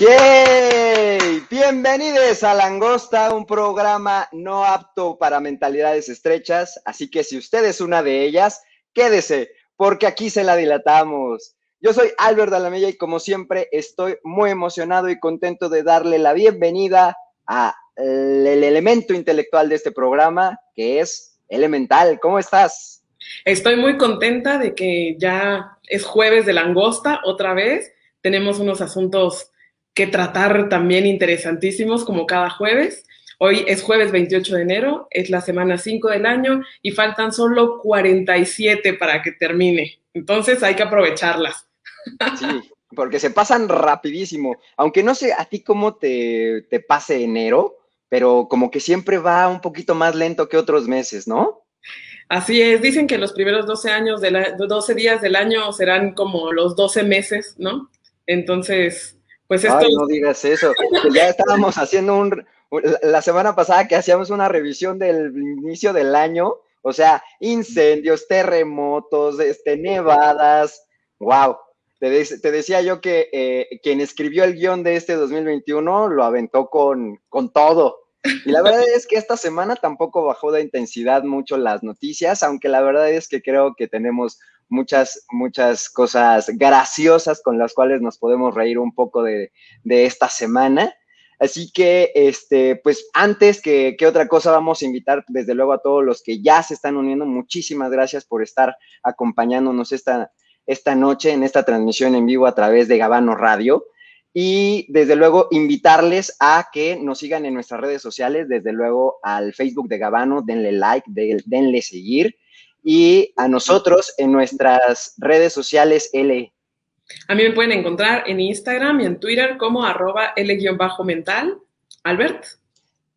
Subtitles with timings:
[0.00, 1.42] ¡Yay!
[1.50, 7.82] Bienvenidos a Langosta, un programa no apto para mentalidades estrechas, así que si usted es
[7.82, 8.62] una de ellas,
[8.94, 11.54] quédese, porque aquí se la dilatamos.
[11.82, 16.32] Yo soy Albert Alamella y como siempre estoy muy emocionado y contento de darle la
[16.32, 17.74] bienvenida al
[18.46, 22.18] elemento intelectual de este programa, que es Elemental.
[22.20, 23.02] ¿Cómo estás?
[23.44, 27.92] Estoy muy contenta de que ya es jueves de langosta otra vez.
[28.22, 29.50] Tenemos unos asuntos
[29.94, 33.04] que tratar también interesantísimos como cada jueves.
[33.38, 37.78] Hoy es jueves 28 de enero, es la semana 5 del año y faltan solo
[37.80, 40.00] 47 para que termine.
[40.12, 41.66] Entonces hay que aprovecharlas.
[42.38, 42.46] Sí,
[42.94, 44.56] porque se pasan rapidísimo.
[44.76, 49.48] Aunque no sé a ti cómo te, te pase enero, pero como que siempre va
[49.48, 51.62] un poquito más lento que otros meses, ¿no?
[52.28, 56.14] Así es, dicen que los primeros 12 años de la, 12 días del año serán
[56.14, 57.90] como los 12 meses, ¿no?
[58.26, 59.19] Entonces,
[59.50, 59.80] pues esto...
[59.98, 60.72] No digas eso.
[61.12, 62.46] ya estábamos haciendo un...
[63.02, 69.40] La semana pasada que hacíamos una revisión del inicio del año, o sea, incendios, terremotos,
[69.40, 70.86] este, nevadas,
[71.18, 71.56] wow.
[71.98, 77.20] Te, decía yo que eh, quien escribió el guion de este 2021 lo aventó con,
[77.28, 77.99] con todo.
[78.44, 82.68] Y la verdad es que esta semana tampoco bajó de intensidad mucho las noticias, aunque
[82.68, 84.38] la verdad es que creo que tenemos
[84.68, 89.52] muchas, muchas cosas graciosas con las cuales nos podemos reír un poco de,
[89.84, 90.94] esta semana.
[91.38, 95.80] Así que, este, pues antes que, que, otra cosa, vamos a invitar desde luego a
[95.80, 97.24] todos los que ya se están uniendo.
[97.24, 100.30] Muchísimas gracias por estar acompañándonos esta,
[100.66, 103.84] esta noche en esta transmisión en vivo a través de Gabano Radio.
[104.32, 109.52] Y desde luego invitarles a que nos sigan en nuestras redes sociales, desde luego al
[109.54, 112.36] Facebook de Gabano, denle like, denle seguir.
[112.82, 116.52] Y a nosotros en nuestras redes sociales L.
[117.28, 121.58] A mí me pueden encontrar en Instagram y en Twitter como arroba L-mental.
[122.04, 122.44] Albert.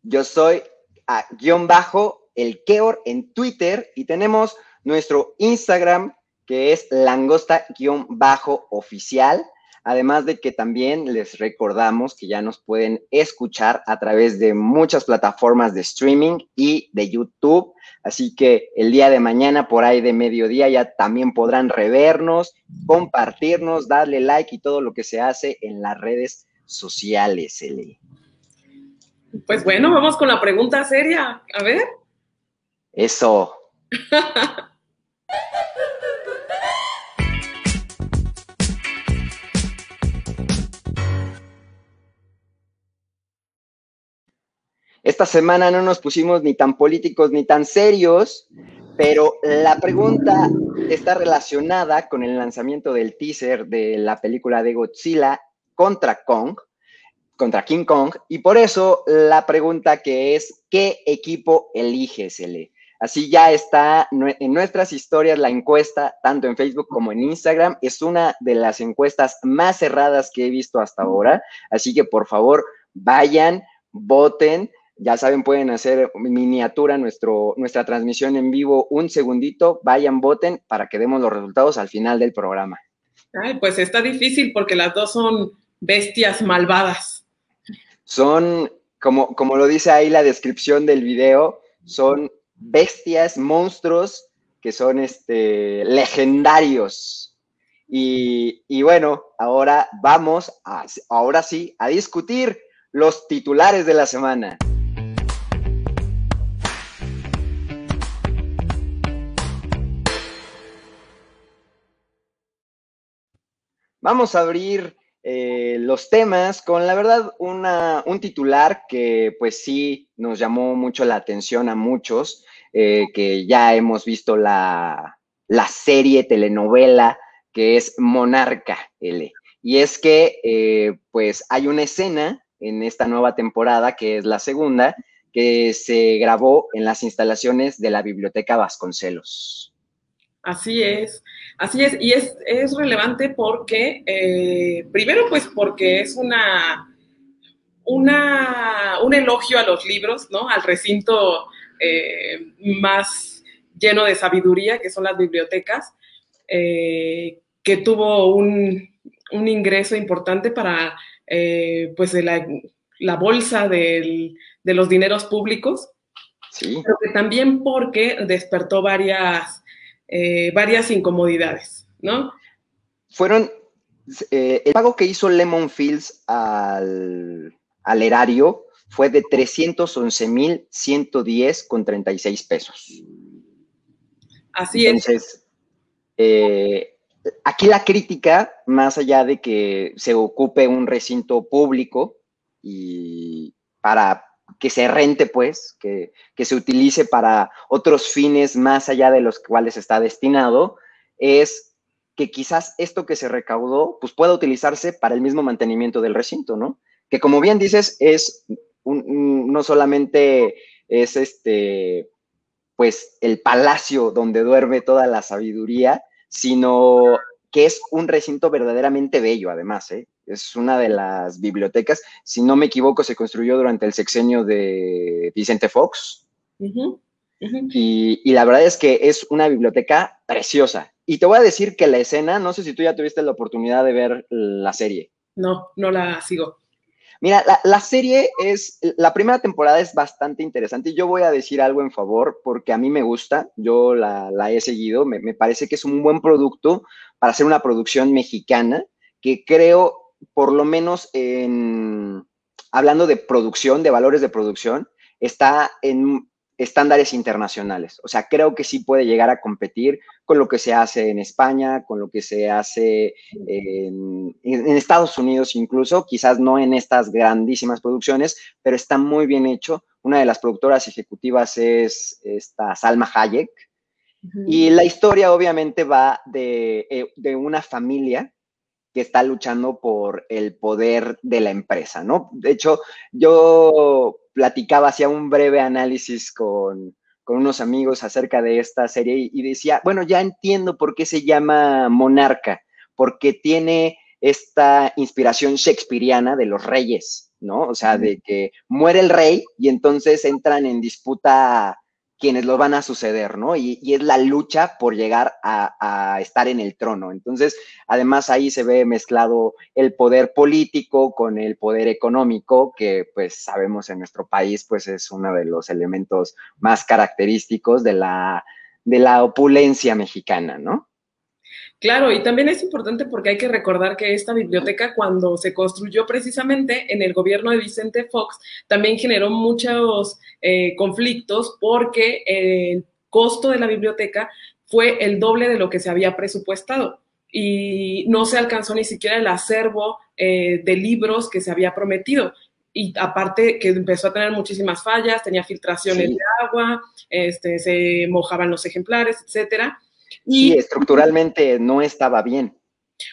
[0.02, 0.62] Yo soy
[1.06, 6.14] a guion bajo el Keor en Twitter y tenemos nuestro Instagram
[6.46, 9.44] que es langosta guion bajo oficial
[9.84, 15.04] Además de que también les recordamos que ya nos pueden escuchar a través de muchas
[15.04, 17.74] plataformas de streaming y de YouTube.
[18.02, 22.54] Así que el día de mañana, por ahí de mediodía, ya también podrán revernos,
[22.86, 27.98] compartirnos, darle like y todo lo que se hace en las redes sociales, Eli.
[29.46, 31.42] Pues bueno, vamos con la pregunta seria.
[31.52, 31.82] A ver.
[32.92, 33.54] Eso.
[45.04, 48.48] Esta semana no nos pusimos ni tan políticos ni tan serios,
[48.96, 50.48] pero la pregunta
[50.88, 55.42] está relacionada con el lanzamiento del teaser de la película de Godzilla
[55.74, 56.56] contra Kong,
[57.36, 62.72] contra King Kong, y por eso la pregunta que es, ¿qué equipo eliges, L?
[62.98, 67.76] Así ya está en nuestras historias la encuesta, tanto en Facebook como en Instagram.
[67.82, 71.42] Es una de las encuestas más cerradas que he visto hasta ahora.
[71.70, 72.64] Así que por favor,
[72.94, 73.62] vayan,
[73.92, 74.70] voten.
[74.96, 80.86] Ya saben, pueden hacer miniatura nuestro, nuestra transmisión en vivo un segundito, vayan, voten para
[80.86, 82.78] que demos los resultados al final del programa.
[83.32, 87.26] Ay, pues está difícil porque las dos son bestias malvadas.
[88.04, 94.28] Son, como, como lo dice ahí la descripción del video, son bestias, monstruos
[94.60, 97.36] que son este, legendarios.
[97.88, 102.58] Y, y bueno, ahora vamos, a, ahora sí, a discutir
[102.92, 104.56] los titulares de la semana.
[114.04, 120.38] Vamos a abrir eh, los temas con, la verdad, un titular que pues sí nos
[120.38, 125.16] llamó mucho la atención a muchos, eh, que ya hemos visto la,
[125.70, 127.18] serie telenovela
[127.50, 129.32] que es Monarca L.
[129.62, 134.38] Y es que eh, pues hay una escena en esta nueva temporada, que es la
[134.38, 134.94] segunda,
[135.32, 139.73] que se grabó en las instalaciones de la Biblioteca Vasconcelos.
[140.44, 141.24] Así es,
[141.56, 142.36] así es, y es,
[142.76, 146.94] relevante porque, eh, primero pues porque es una,
[147.84, 150.46] una, un elogio a los libros, ¿no?
[150.50, 151.46] Al recinto
[151.80, 152.52] eh,
[152.82, 153.42] más
[153.78, 155.94] lleno de sabiduría que son las bibliotecas,
[156.46, 158.92] eh, que tuvo un,
[159.32, 160.96] ingreso importante para
[161.96, 162.46] pues la,
[163.00, 165.88] la bolsa de los dineros públicos,
[166.52, 166.80] sí.
[166.84, 169.63] pero que también porque despertó varias
[170.08, 172.32] eh, varias incomodidades, ¿no?
[173.10, 173.48] Fueron
[174.30, 182.42] eh, el pago que hizo Lemon Fields al, al erario fue de 311.110 con 36
[182.44, 183.02] pesos.
[184.52, 185.44] Así Entonces,
[186.16, 186.96] eh,
[187.44, 192.18] aquí la crítica, más allá de que se ocupe un recinto público
[192.62, 194.24] y para
[194.64, 199.38] que se rente, pues, que, que se utilice para otros fines más allá de los
[199.38, 200.78] cuales está destinado,
[201.18, 201.76] es
[202.16, 206.56] que quizás esto que se recaudó, pues pueda utilizarse para el mismo mantenimiento del recinto,
[206.56, 206.80] ¿no?
[207.10, 208.46] Que como bien dices, es
[208.86, 210.54] no solamente
[210.88, 212.08] es este,
[212.74, 217.18] pues el palacio donde duerme toda la sabiduría, sino
[217.52, 220.08] que es un recinto verdaderamente bello, además, ¿eh?
[220.26, 225.32] Es una de las bibliotecas, si no me equivoco, se construyó durante el sexenio de
[225.34, 226.26] Vicente Fox.
[226.58, 230.94] Y, y, la verdad es que es una biblioteca preciosa.
[231.04, 233.32] Y te voy a decir que la escena, no sé si tú ya tuviste la
[233.32, 235.10] oportunidad de ver la serie.
[235.36, 236.58] No, no la sigo.
[237.24, 241.62] Mira, la, serie es, la primera temporada es bastante interesante y yo voy a decir
[241.62, 245.76] algo en favor porque a mí me gusta, yo la, he seguido, me, parece que
[245.76, 246.82] es un buen producto
[247.18, 248.84] para hacer una producción mexicana
[249.22, 252.26] que creo, por lo menos en,
[252.70, 254.88] hablando de producción, de valores de producción,
[255.20, 258.00] está en estándares internacionales.
[258.04, 261.18] O sea, creo que sí puede llegar a competir con lo que se hace en
[261.18, 263.14] España, con lo que se hace
[263.46, 269.84] en, Estados Unidos incluso, quizás no en estas grandísimas producciones, pero está muy bien hecho.
[270.02, 273.50] Una de las productoras ejecutivas es esta Salma Hayek.
[274.46, 278.32] Y la historia obviamente va de, eh, de una familia
[278.94, 282.30] que está luchando por el poder de la empresa, ¿no?
[282.32, 282.80] De hecho,
[283.10, 286.96] yo platicaba, hacía un breve análisis con,
[287.26, 291.88] unos amigos acerca de esta serie y, decía, bueno, ya entiendo por qué se llama
[291.88, 292.62] Monarca,
[292.94, 297.62] porque tiene esta inspiración shakespeariana de los reyes, ¿no?
[297.62, 301.78] O sea, de que muere el rey y entonces entran en disputa
[302.18, 303.56] quienes lo van a suceder, ¿no?
[303.56, 307.12] Y, es la lucha por llegar a, estar en el trono.
[307.12, 307.56] Entonces,
[307.86, 313.90] además ahí se ve mezclado el poder político con el poder económico, que pues sabemos
[313.90, 318.44] en nuestro país pues es uno de los elementos más característicos de la,
[318.84, 320.88] de la opulencia mexicana, ¿no?
[321.84, 326.06] Claro, y también es importante porque hay que recordar que esta biblioteca, cuando se construyó
[326.06, 333.50] precisamente en el gobierno de Vicente Fox, también generó muchos eh, conflictos porque el costo
[333.50, 334.30] de la biblioteca
[334.64, 337.00] fue el doble de lo que se había presupuestado
[337.30, 342.32] y no se alcanzó ni siquiera el acervo eh, de libros que se había prometido.
[342.72, 346.80] Y aparte que empezó a tener muchísimas fallas, tenía filtraciones de agua,
[347.10, 349.78] este, se mojaban los ejemplares, etcétera.
[350.24, 352.56] Y estructuralmente no estaba bien.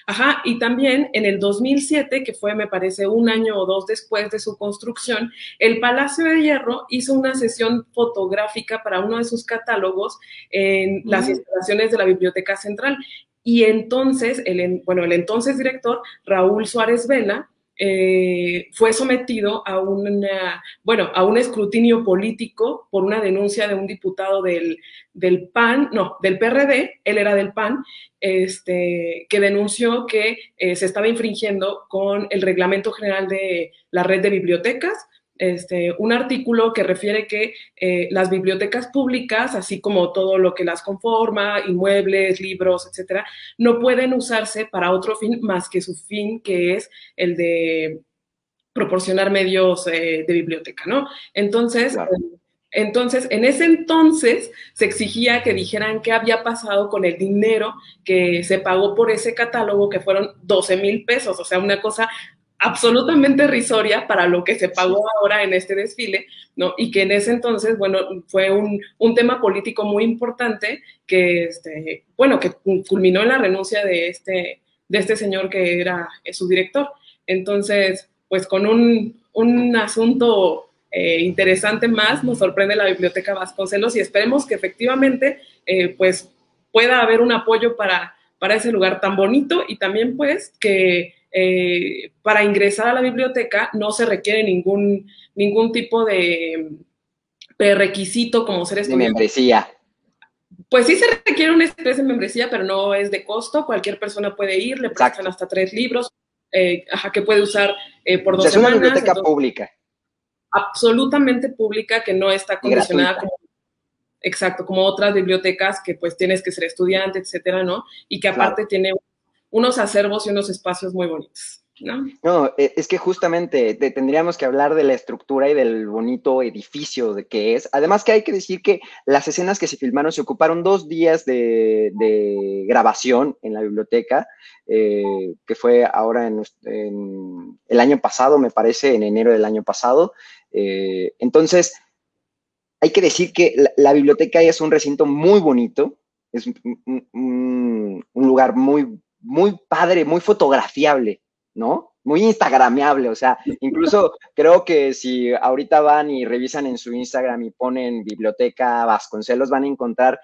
[0.06, 4.30] Ajá, y también en el 2007, que fue, me parece, un año o dos después
[4.30, 9.44] de su construcción, el Palacio de Hierro hizo una sesión fotográfica para uno de sus
[9.44, 10.19] catálogos
[10.50, 12.98] en las instalaciones de la Biblioteca Central.
[13.44, 20.63] Y entonces, el, bueno, el entonces director, Raúl Suárez Vela, eh, fue sometido a, una,
[20.84, 24.78] bueno, a un escrutinio político por una denuncia de un diputado del,
[25.13, 27.84] del, PAN, no, del PRD, él era del PAN,
[28.20, 34.22] este, que denunció que eh, se estaba infringiendo con el reglamento general de la red
[34.22, 35.08] de bibliotecas
[35.41, 40.63] este, un artículo que refiere que eh, las bibliotecas públicas, así como todo lo que
[40.63, 43.25] las conforma, inmuebles, libros, etcétera,
[43.57, 48.01] no pueden usarse para otro fin más que su fin, que es el de
[48.71, 51.07] proporcionar medios eh, de biblioteca, ¿no?
[51.33, 51.98] Entonces,
[52.69, 57.74] entonces, en ese entonces se exigía que dijeran qué había pasado con el dinero
[58.05, 62.07] que se pagó por ese catálogo, que fueron 12 mil pesos, o sea, una cosa
[62.62, 66.75] absolutamente risoria para lo que se pagó ahora en este desfile, ¿no?
[66.77, 72.06] Y que en ese entonces, bueno, fue un, un tema político muy importante que, este,
[72.15, 72.51] bueno, que
[72.88, 76.89] culminó en la renuncia de este, de este señor que era eh, su director.
[77.25, 84.01] Entonces, pues con un, un asunto eh, interesante más, nos sorprende la Biblioteca Vasconcelos y
[84.01, 86.30] esperemos que efectivamente, eh, pues,
[86.72, 92.11] pueda haber un apoyo para, para ese lugar tan bonito y también, pues, que eh,
[92.21, 96.71] para ingresar a la biblioteca no se requiere ningún, ningún tipo de,
[97.57, 99.05] requisito como ser estudiante.
[99.05, 99.69] De membresía.
[100.67, 103.65] Pues sí se requiere una especie de membresía, pero no es de costo.
[103.65, 106.11] Cualquier persona puede ir, le prestan hasta tres libros,
[106.51, 108.73] eh, que puede usar eh, por dos semanas.
[108.73, 109.71] Es una biblioteca pública.
[110.51, 113.31] Absolutamente pública, que no está condicionada como
[114.21, 117.85] exacto, como otras bibliotecas que pues tienes que ser estudiante, etcétera, ¿no?
[118.07, 118.91] Y que aparte tiene
[119.51, 121.62] unos acervos y unos espacios muy bonitos.
[121.84, 122.05] ¿No?
[122.22, 127.15] no, e, es que justamente tendríamos que hablar de la estructura y del bonito edificio
[127.15, 127.70] de que es.
[127.72, 131.25] Además que hay que decir que las escenas que se filmaron se ocuparon dos días
[131.25, 131.91] de,
[132.67, 134.27] grabación en la biblioteca,
[134.67, 136.43] eh, que fue ahora en,
[137.67, 140.13] el año pasado, me parece, en enero del año pasado.
[140.51, 141.74] Eh, entonces,
[142.79, 145.98] hay que decir que la, biblioteca es un recinto muy bonito,
[146.31, 146.46] es
[146.86, 151.22] un lugar muy, muy padre, muy fotografiable
[151.54, 151.94] ¿no?
[152.04, 157.44] Muy instagrameable, o sea, incluso creo que si ahorita van y revisan en su Instagram
[157.44, 160.20] y ponen biblioteca Vasconcelos, van a encontrar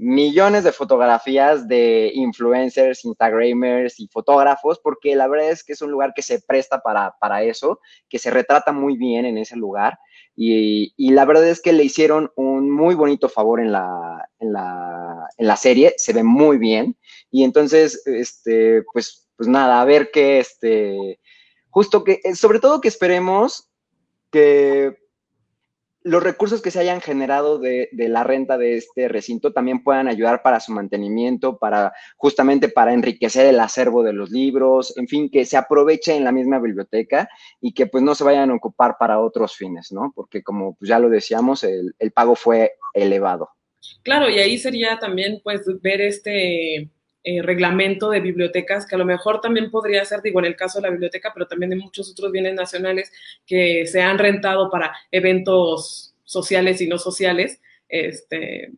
[0.00, 5.90] millones de fotografías de influencers, instagramers y fotógrafos, porque la verdad es que es un
[5.90, 9.98] lugar que se presta para, para eso, que se retrata muy bien en ese lugar.
[10.36, 14.52] Y, y, la verdad es que le hicieron un muy bonito favor en la, en
[14.52, 16.96] la, en la serie, se ve muy bien.
[17.30, 21.20] Y entonces, este, pues pues nada, a ver qué, este,
[21.70, 23.70] justo que, eh, sobre todo que esperemos
[24.32, 24.98] que
[26.02, 30.42] los recursos que se hayan generado de, la renta de este recinto también puedan ayudar
[30.42, 35.44] para su mantenimiento, para justamente para enriquecer el acervo de los libros, en fin, que
[35.44, 37.28] se aproveche en la misma biblioteca
[37.60, 40.12] y que pues no se vayan a ocupar para otros fines, ¿no?
[40.16, 43.50] Porque como pues, ya lo decíamos, el, el pago fue elevado.
[44.02, 46.90] Claro, y ahí sería también pues ver este
[47.30, 50.78] eh, reglamento de bibliotecas, que a lo mejor también podría ser, digo, en el caso
[50.78, 53.12] de la biblioteca, pero también de muchos otros bienes nacionales
[53.46, 58.72] que se han rentado para eventos sociales y no sociales, este,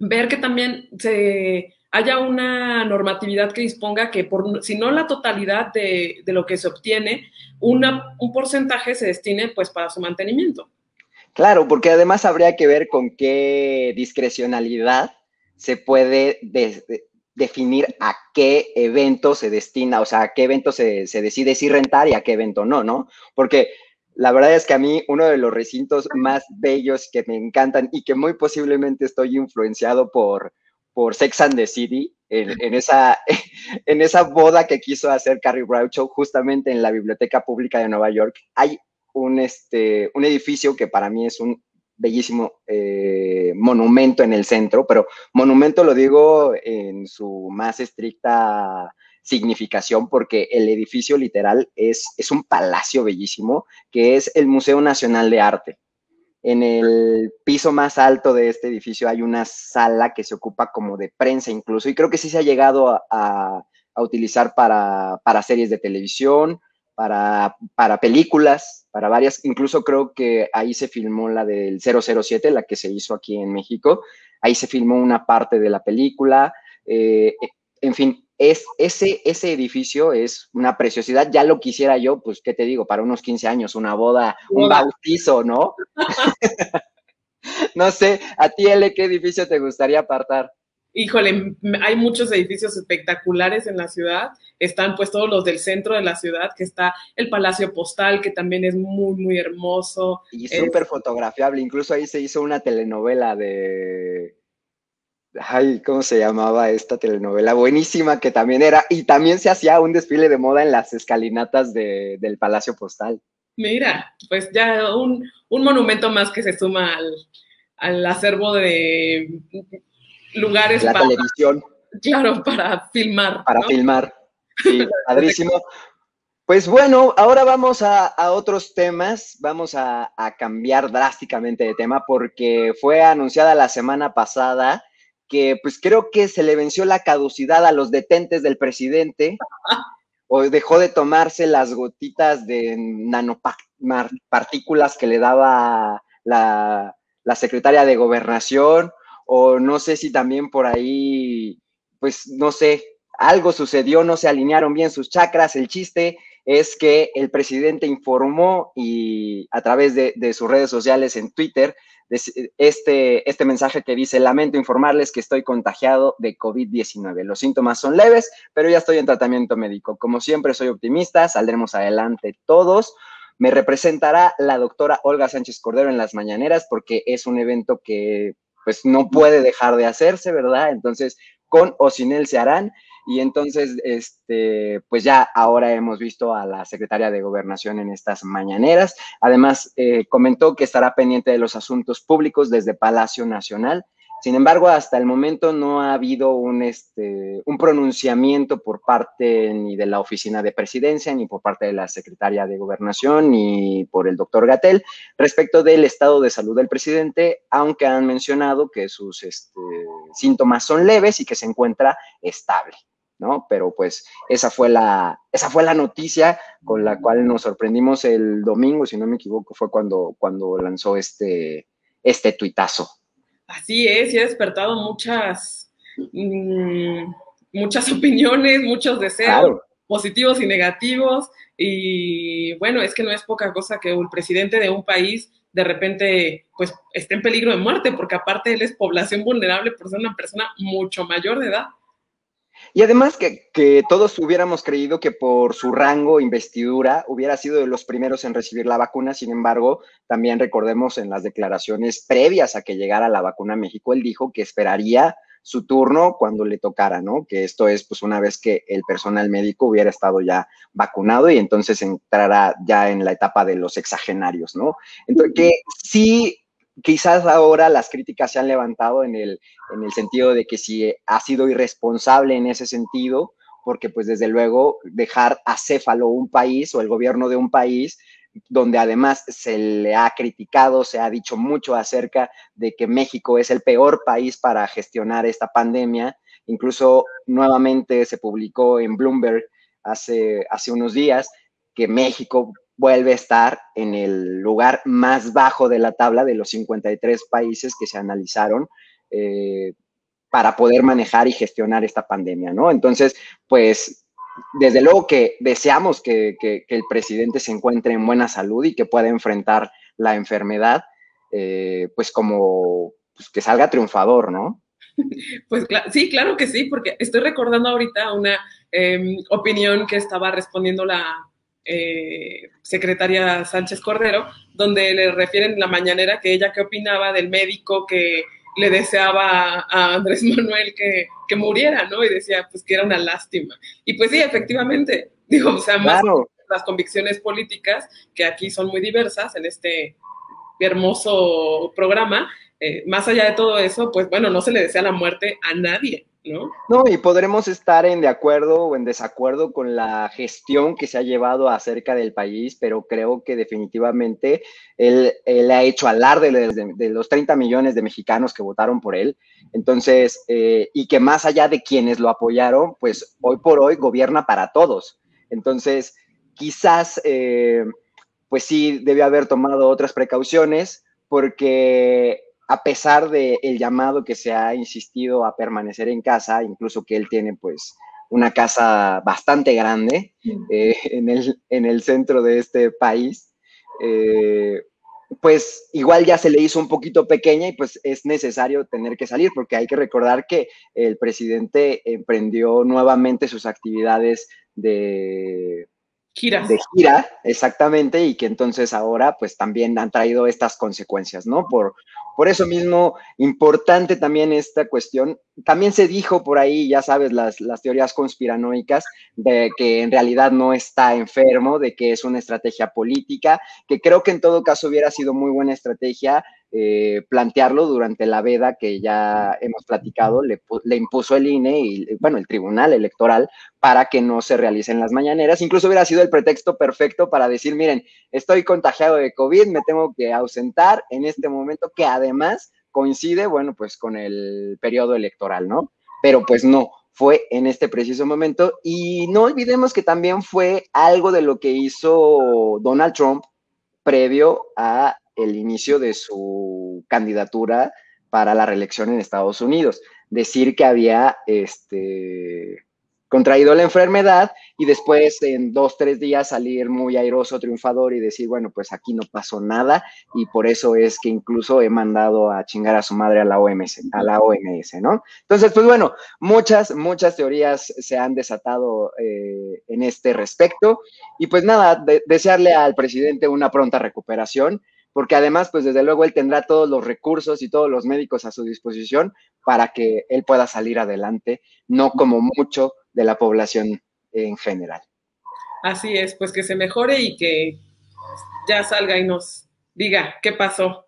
[0.00, 5.72] ver que también se haya una normatividad que disponga que, por, si no la totalidad
[5.72, 7.30] de, de lo que se obtiene,
[7.60, 10.68] una, un porcentaje se destine pues para su mantenimiento.
[11.32, 15.12] Claro, porque además habría que ver con qué discrecionalidad
[15.54, 16.40] se puede
[17.38, 22.08] definir a qué evento se destina, o sea, a qué evento se, decide si rentar
[22.08, 23.08] y a qué evento no, ¿no?
[23.34, 23.68] Porque
[24.14, 27.88] la verdad es que a mí uno de los recintos más bellos que me encantan
[27.92, 30.52] y que muy posiblemente estoy influenciado por,
[30.92, 33.18] por Sex and the City, en, esa,
[33.86, 38.10] en esa boda que quiso hacer Carrie Bradshaw justamente en la Biblioteca Pública de Nueva
[38.10, 38.78] York, hay
[39.14, 41.62] un, este, un edificio que para mí es un
[41.98, 50.08] bellísimo eh, monumento en el centro, pero monumento lo digo en su más estricta significación
[50.08, 55.40] porque el edificio literal es, es un palacio bellísimo que es el Museo Nacional de
[55.40, 55.78] Arte.
[56.42, 60.96] En el piso más alto de este edificio hay una sala que se ocupa como
[60.96, 65.42] de prensa incluso y creo que sí se ha llegado a, a, utilizar para, para
[65.42, 66.60] series de televisión,
[66.98, 72.64] para, para películas, para varias, incluso creo que ahí se filmó la del 007, la
[72.64, 74.02] que se hizo aquí en México,
[74.40, 76.52] ahí se filmó una parte de la película,
[76.84, 77.36] eh,
[77.80, 82.52] en fin, es, ese, ese edificio es una preciosidad, ya lo quisiera yo, pues, ¿qué
[82.52, 82.84] te digo?
[82.84, 85.76] Para unos 15 años, una boda, un bautizo, ¿no?
[87.76, 90.50] no sé, a ti, L, ¿qué edificio te gustaría apartar?
[90.92, 94.30] Híjole, hay muchos edificios espectaculares en la ciudad.
[94.58, 98.30] Están pues todos los del centro de la ciudad, que está el Palacio Postal, que
[98.30, 100.22] también es muy, muy hermoso.
[100.32, 101.60] Y súper fotografiable.
[101.60, 104.36] Incluso ahí se hizo una telenovela de...
[105.40, 107.54] Ay, ¿cómo se llamaba esta telenovela?
[107.54, 108.84] Buenísima que también era.
[108.90, 113.20] Y también se hacía un desfile de moda en las escalinatas del Palacio Postal.
[113.56, 117.12] Mira, pues ya un, monumento más que se suma al,
[117.76, 119.40] al acervo de
[120.38, 121.62] lugares la televisión.
[122.02, 123.44] Claro, para filmar.
[123.44, 124.14] Para filmar.
[124.62, 125.62] Sí, padrísimo.
[126.48, 129.36] Pues bueno, ahora vamos a, otros temas.
[129.40, 134.82] Vamos a, cambiar drásticamente de tema porque fue anunciada la semana pasada
[135.28, 139.36] que pues creo que se le venció la caducidad a los detentes del presidente
[140.26, 147.96] o dejó de tomarse las gotitas de nanopartículas que le daba la, la secretaria de
[147.96, 148.90] gobernación
[149.30, 151.60] o no sé si también por ahí,
[152.00, 152.82] pues no sé,
[153.18, 155.54] algo sucedió, no se alinearon bien sus chakras.
[155.54, 156.16] El chiste
[156.46, 161.76] es que el presidente informó y a través de, sus redes sociales en Twitter,
[162.08, 167.22] este, este mensaje que dice, lamento informarles que estoy contagiado de COVID-19.
[167.24, 169.98] Los síntomas son leves, pero ya estoy en tratamiento médico.
[169.98, 172.94] Como siempre, soy optimista, saldremos adelante todos.
[173.36, 178.36] Me representará la doctora Olga Sánchez Cordero en las mañaneras porque es un evento que
[178.68, 180.72] pues no puede dejar de hacerse, ¿verdad?
[180.72, 182.70] Entonces, con o sin él se harán.
[183.06, 188.24] Y entonces, este, pues ya ahora hemos visto a la secretaria de Gobernación en estas
[188.24, 188.94] mañaneras.
[189.22, 193.86] Además, eh, comentó que estará pendiente de los asuntos públicos desde Palacio Nacional
[194.20, 199.76] Sin embargo, hasta el momento no ha habido un, este, un pronunciamiento por parte ni
[199.76, 204.08] de la oficina de presidencia, ni por parte de la secretaria de gobernación, ni por
[204.08, 204.84] el doctor Gatel
[205.16, 209.60] respecto del estado de salud del presidente, aunque han mencionado que sus este,
[210.14, 212.76] síntomas son leves y que se encuentra estable.
[213.18, 213.46] ¿no?
[213.48, 218.42] Pero pues esa fue la, esa fue la noticia con la cual nos sorprendimos el
[218.42, 221.68] domingo, si no me equivoco, fue cuando, cuando lanzó este,
[222.02, 222.88] este tuitazo.
[223.48, 225.72] Así es, y ha despertado muchas,
[226.12, 227.12] mm,
[227.52, 229.60] muchas opiniones, muchos deseos.
[229.86, 234.68] positivos y negativos, y bueno, es que no es poca cosa que el presidente de
[234.68, 239.24] un país de repente pues esté en peligro de muerte, porque aparte él es población
[239.24, 241.66] vulnerable por ser una persona mucho mayor de edad.
[242.74, 243.48] Y además que,
[243.88, 248.66] todos hubiéramos creído que por su rango, investidura, hubiera sido de los primeros en recibir
[248.66, 249.14] la vacuna.
[249.14, 253.92] Sin embargo, también recordemos en las declaraciones previas a que llegara la vacuna a México,
[253.92, 257.24] él dijo que esperaría su turno cuando le tocara, ¿no?
[257.26, 261.38] Que esto es pues una vez que el personal médico hubiera estado ya vacunado y
[261.38, 264.76] entonces entrará ya en la etapa de los exagenarios, ¿no?
[265.06, 266.44] Entonces, que sí
[266.82, 269.40] quizás ahora las críticas se han levantado en el,
[269.74, 273.32] en el sentido de que si ha sido irresponsable en ese sentido,
[273.64, 277.98] porque pues desde luego dejar acéfalo un país o el gobierno de un país
[278.48, 283.50] donde además se le ha criticado, se ha dicho mucho acerca de que México es
[283.50, 286.16] el peor país para gestionar esta pandemia.
[286.46, 289.44] Incluso nuevamente se publicó en Bloomberg
[289.82, 291.28] hace, hace unos días
[291.74, 296.50] que México vuelve a estar en el lugar más bajo de la tabla de los
[296.50, 298.68] 53 países que se analizaron
[299.10, 299.74] eh,
[300.30, 302.70] para poder manejar y gestionar esta pandemia, ¿no?
[302.70, 303.16] Entonces,
[303.48, 304.06] pues,
[304.60, 306.36] desde luego que deseamos que,
[306.68, 310.84] el presidente se encuentre en buena salud y que pueda enfrentar la enfermedad,
[311.32, 314.62] eh, pues como pues, que salga triunfador, ¿no?
[315.48, 318.36] Pues sí, claro que sí, porque estoy recordando ahorita una
[318.72, 321.27] em, opinión que estaba respondiendo la,
[321.70, 327.28] eh, secretaria Sánchez Cordero, donde le refieren en la mañanera que ella qué opinaba del
[327.28, 328.24] médico que
[328.56, 332.02] le deseaba a Andrés Manuel que, muriera, ¿no?
[332.02, 333.54] Y decía, pues que era una lástima.
[333.84, 336.02] Y pues sí, efectivamente, digo, o sea, más
[336.48, 339.94] las convicciones políticas, que aquí son muy diversas en este
[340.58, 344.92] hermoso programa, eh, más allá de todo eso, pues bueno, no se le desea la
[344.92, 346.06] muerte a nadie.
[346.24, 346.50] ¿No?
[346.68, 350.98] No, y podremos estar en de acuerdo o en desacuerdo con la gestión que se
[350.98, 354.42] ha llevado acerca del país, pero creo que definitivamente
[354.76, 355.12] él,
[355.50, 359.16] ha hecho alarde de, de, los 30 millones de mexicanos que votaron por él.
[359.52, 364.26] Entonces, eh, y que más allá de quienes lo apoyaron, pues hoy por hoy gobierna
[364.26, 365.00] para todos.
[365.30, 365.94] Entonces,
[366.34, 367.64] quizás, eh,
[368.28, 374.32] pues sí, debe haber tomado otras precauciones porque a pesar del el llamado que se
[374.32, 377.76] ha insistido a permanecer en casa, incluso que él tiene pues
[378.10, 380.14] una casa bastante grande
[380.50, 383.34] eh, en, el, en, el, centro de este país,
[383.82, 384.62] eh,
[385.20, 389.06] pues igual ya se le hizo un poquito pequeña y pues es necesario tener que
[389.06, 395.68] salir porque hay que recordar que el presidente emprendió nuevamente sus actividades de
[396.20, 401.46] de gira, exactamente, y que entonces ahora pues también han traído estas consecuencias, ¿no?
[401.48, 401.74] Por,
[402.18, 405.20] por eso mismo, importante también esta cuestión.
[405.44, 410.32] También se dijo por ahí, ya sabes, las, las teorías conspiranoicas, de que en realidad
[410.32, 414.66] no está enfermo, de que es una estrategia política, que creo que en todo caso
[414.66, 420.40] hubiera sido muy buena estrategia eh, plantearlo durante la veda que ya hemos platicado, le,
[420.76, 423.28] impuso el INE y, bueno, el Tribunal Electoral
[423.60, 425.42] para que no se realicen las mañaneras.
[425.42, 429.92] Incluso hubiera sido el pretexto perfecto para decir, miren, estoy contagiado de COVID, me tengo
[429.96, 435.72] que ausentar en este momento que además coincide, bueno, pues con el periodo electoral, ¿no?
[436.02, 438.58] Pero pues no, fue en este preciso momento.
[438.64, 443.24] Y no olvidemos que también fue algo de lo que hizo Donald Trump
[443.84, 447.72] previo a el inicio de su candidatura
[448.10, 449.80] para la reelección en Estados Unidos.
[450.10, 452.64] Decir que había este,
[453.08, 458.28] contraído la enfermedad y después en dos, tres días salir muy airoso, triunfador y decir,
[458.28, 462.44] bueno, pues aquí no pasó nada y por eso es que incluso he mandado a
[462.44, 465.02] chingar a su madre a la OMS, a la OMS, ¿no?
[465.22, 470.80] Entonces, pues bueno, muchas, muchas teorías se han desatado eh, en este respecto
[471.18, 474.62] y pues nada, desearle al presidente una pronta recuperación
[474.98, 478.32] porque además, pues desde luego él tendrá todos los recursos y todos los médicos a
[478.32, 483.80] su disposición para que él pueda salir adelante, no como mucho de la población
[484.10, 484.80] en general.
[485.62, 487.60] Así es, pues que se mejore y que
[488.48, 490.86] ya salga y nos diga qué pasó.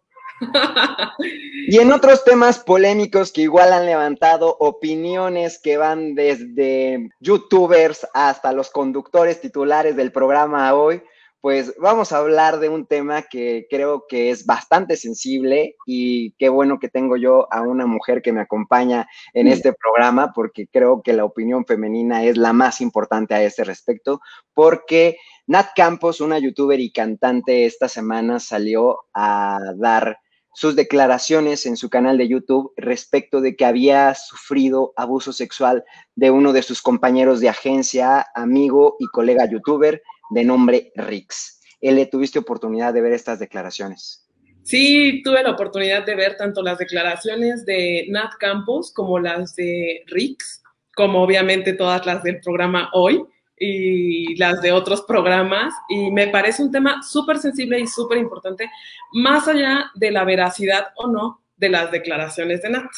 [1.69, 8.53] y en otros temas polémicos que igual han levantado opiniones que van desde youtubers hasta
[8.53, 11.01] los conductores titulares del programa hoy,
[11.41, 16.51] pues vamos a hablar de un tema que creo que es bastante sensible y qué
[16.51, 21.03] bueno que tengo yo a una mujer que me acompaña en este programa porque creo
[21.03, 24.21] que la opinión femenina es la más importante a este respecto
[24.53, 30.19] porque Nat Campos, una youtuber y cantante, esta semana salió a dar
[30.53, 36.31] sus declaraciones en su canal de YouTube respecto de que había sufrido abuso sexual de
[36.31, 41.61] uno de sus compañeros de agencia, amigo y colega youtuber de nombre Rix.
[41.81, 44.27] ¿Le tuviste oportunidad de ver estas declaraciones?
[44.63, 50.05] Sí, tuve la oportunidad de ver tanto las declaraciones de Nat Campos como las de
[50.07, 50.63] Rix,
[50.95, 53.25] como obviamente todas las del programa hoy
[53.57, 55.73] y las de otros programas.
[55.89, 58.71] Y me parece un tema súper sensible y súper importante,
[59.13, 62.91] más allá de la veracidad o no de las declaraciones de Nat.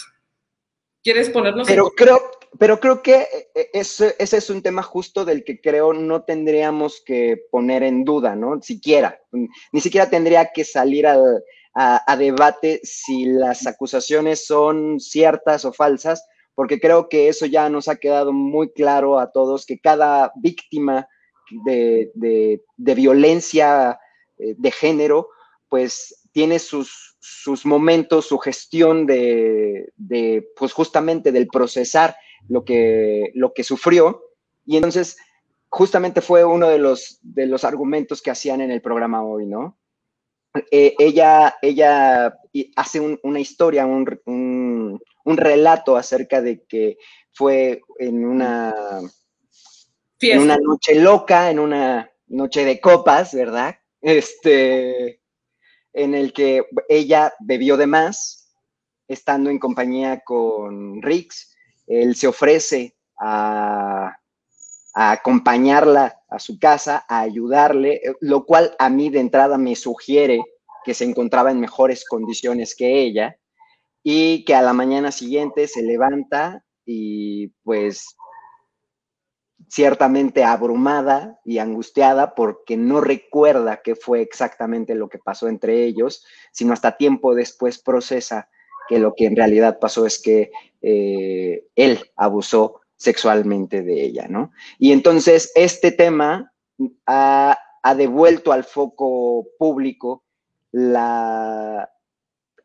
[1.03, 1.67] ¿Quieres ponernos?
[1.67, 2.21] Pero creo,
[2.59, 7.03] pero creo que eh, ese, ese, es un tema justo del que creo no tendríamos
[7.05, 8.61] que poner en duda, ¿no?
[8.63, 11.19] Siquiera, ni siquiera tendría que salir a,
[11.75, 17.89] a, debate si las acusaciones son ciertas o falsas, porque creo que eso ya nos
[17.89, 21.09] ha quedado muy claro a todos, que cada víctima
[21.65, 23.99] de, de, de violencia
[24.39, 25.29] eh, de género,
[25.69, 32.15] pues tiene sus, sus momentos, su gestión de, de, pues justamente del procesar
[32.49, 34.23] lo que, lo que sufrió.
[34.65, 35.17] Y entonces,
[35.69, 39.79] justamente fue uno de los, de los argumentos que hacían en el programa hoy, ¿no?
[40.71, 42.39] Eh, ella, ella
[42.77, 46.99] hace una historia, un, un, un, relato acerca de que
[47.33, 48.75] fue en una,
[50.21, 53.77] en una noche loca, en una noche de copas, ¿verdad?
[54.03, 55.23] Este,
[55.95, 58.53] en el que ella bebió de más,
[59.09, 61.52] estando en compañía con Rix,
[62.01, 64.17] él se ofrece a,
[64.95, 70.43] acompañarla a su casa, a ayudarle, lo cual a mí de entrada me sugiere
[70.85, 73.37] que se encontraba en mejores condiciones que ella
[74.03, 78.17] y que a la mañana siguiente se levanta y pues
[79.69, 86.27] ciertamente abrumada y angustiada porque no recuerda qué fue exactamente lo que pasó entre ellos,
[86.53, 88.51] sino hasta tiempo después procesa
[88.93, 90.51] que lo que en realidad pasó es que
[90.83, 94.53] eh, él abusó sexualmente de ella, ¿no?
[94.79, 96.53] Y entonces este tema
[97.07, 97.59] ha,
[97.97, 100.25] devuelto al foco público
[100.73, 101.91] la,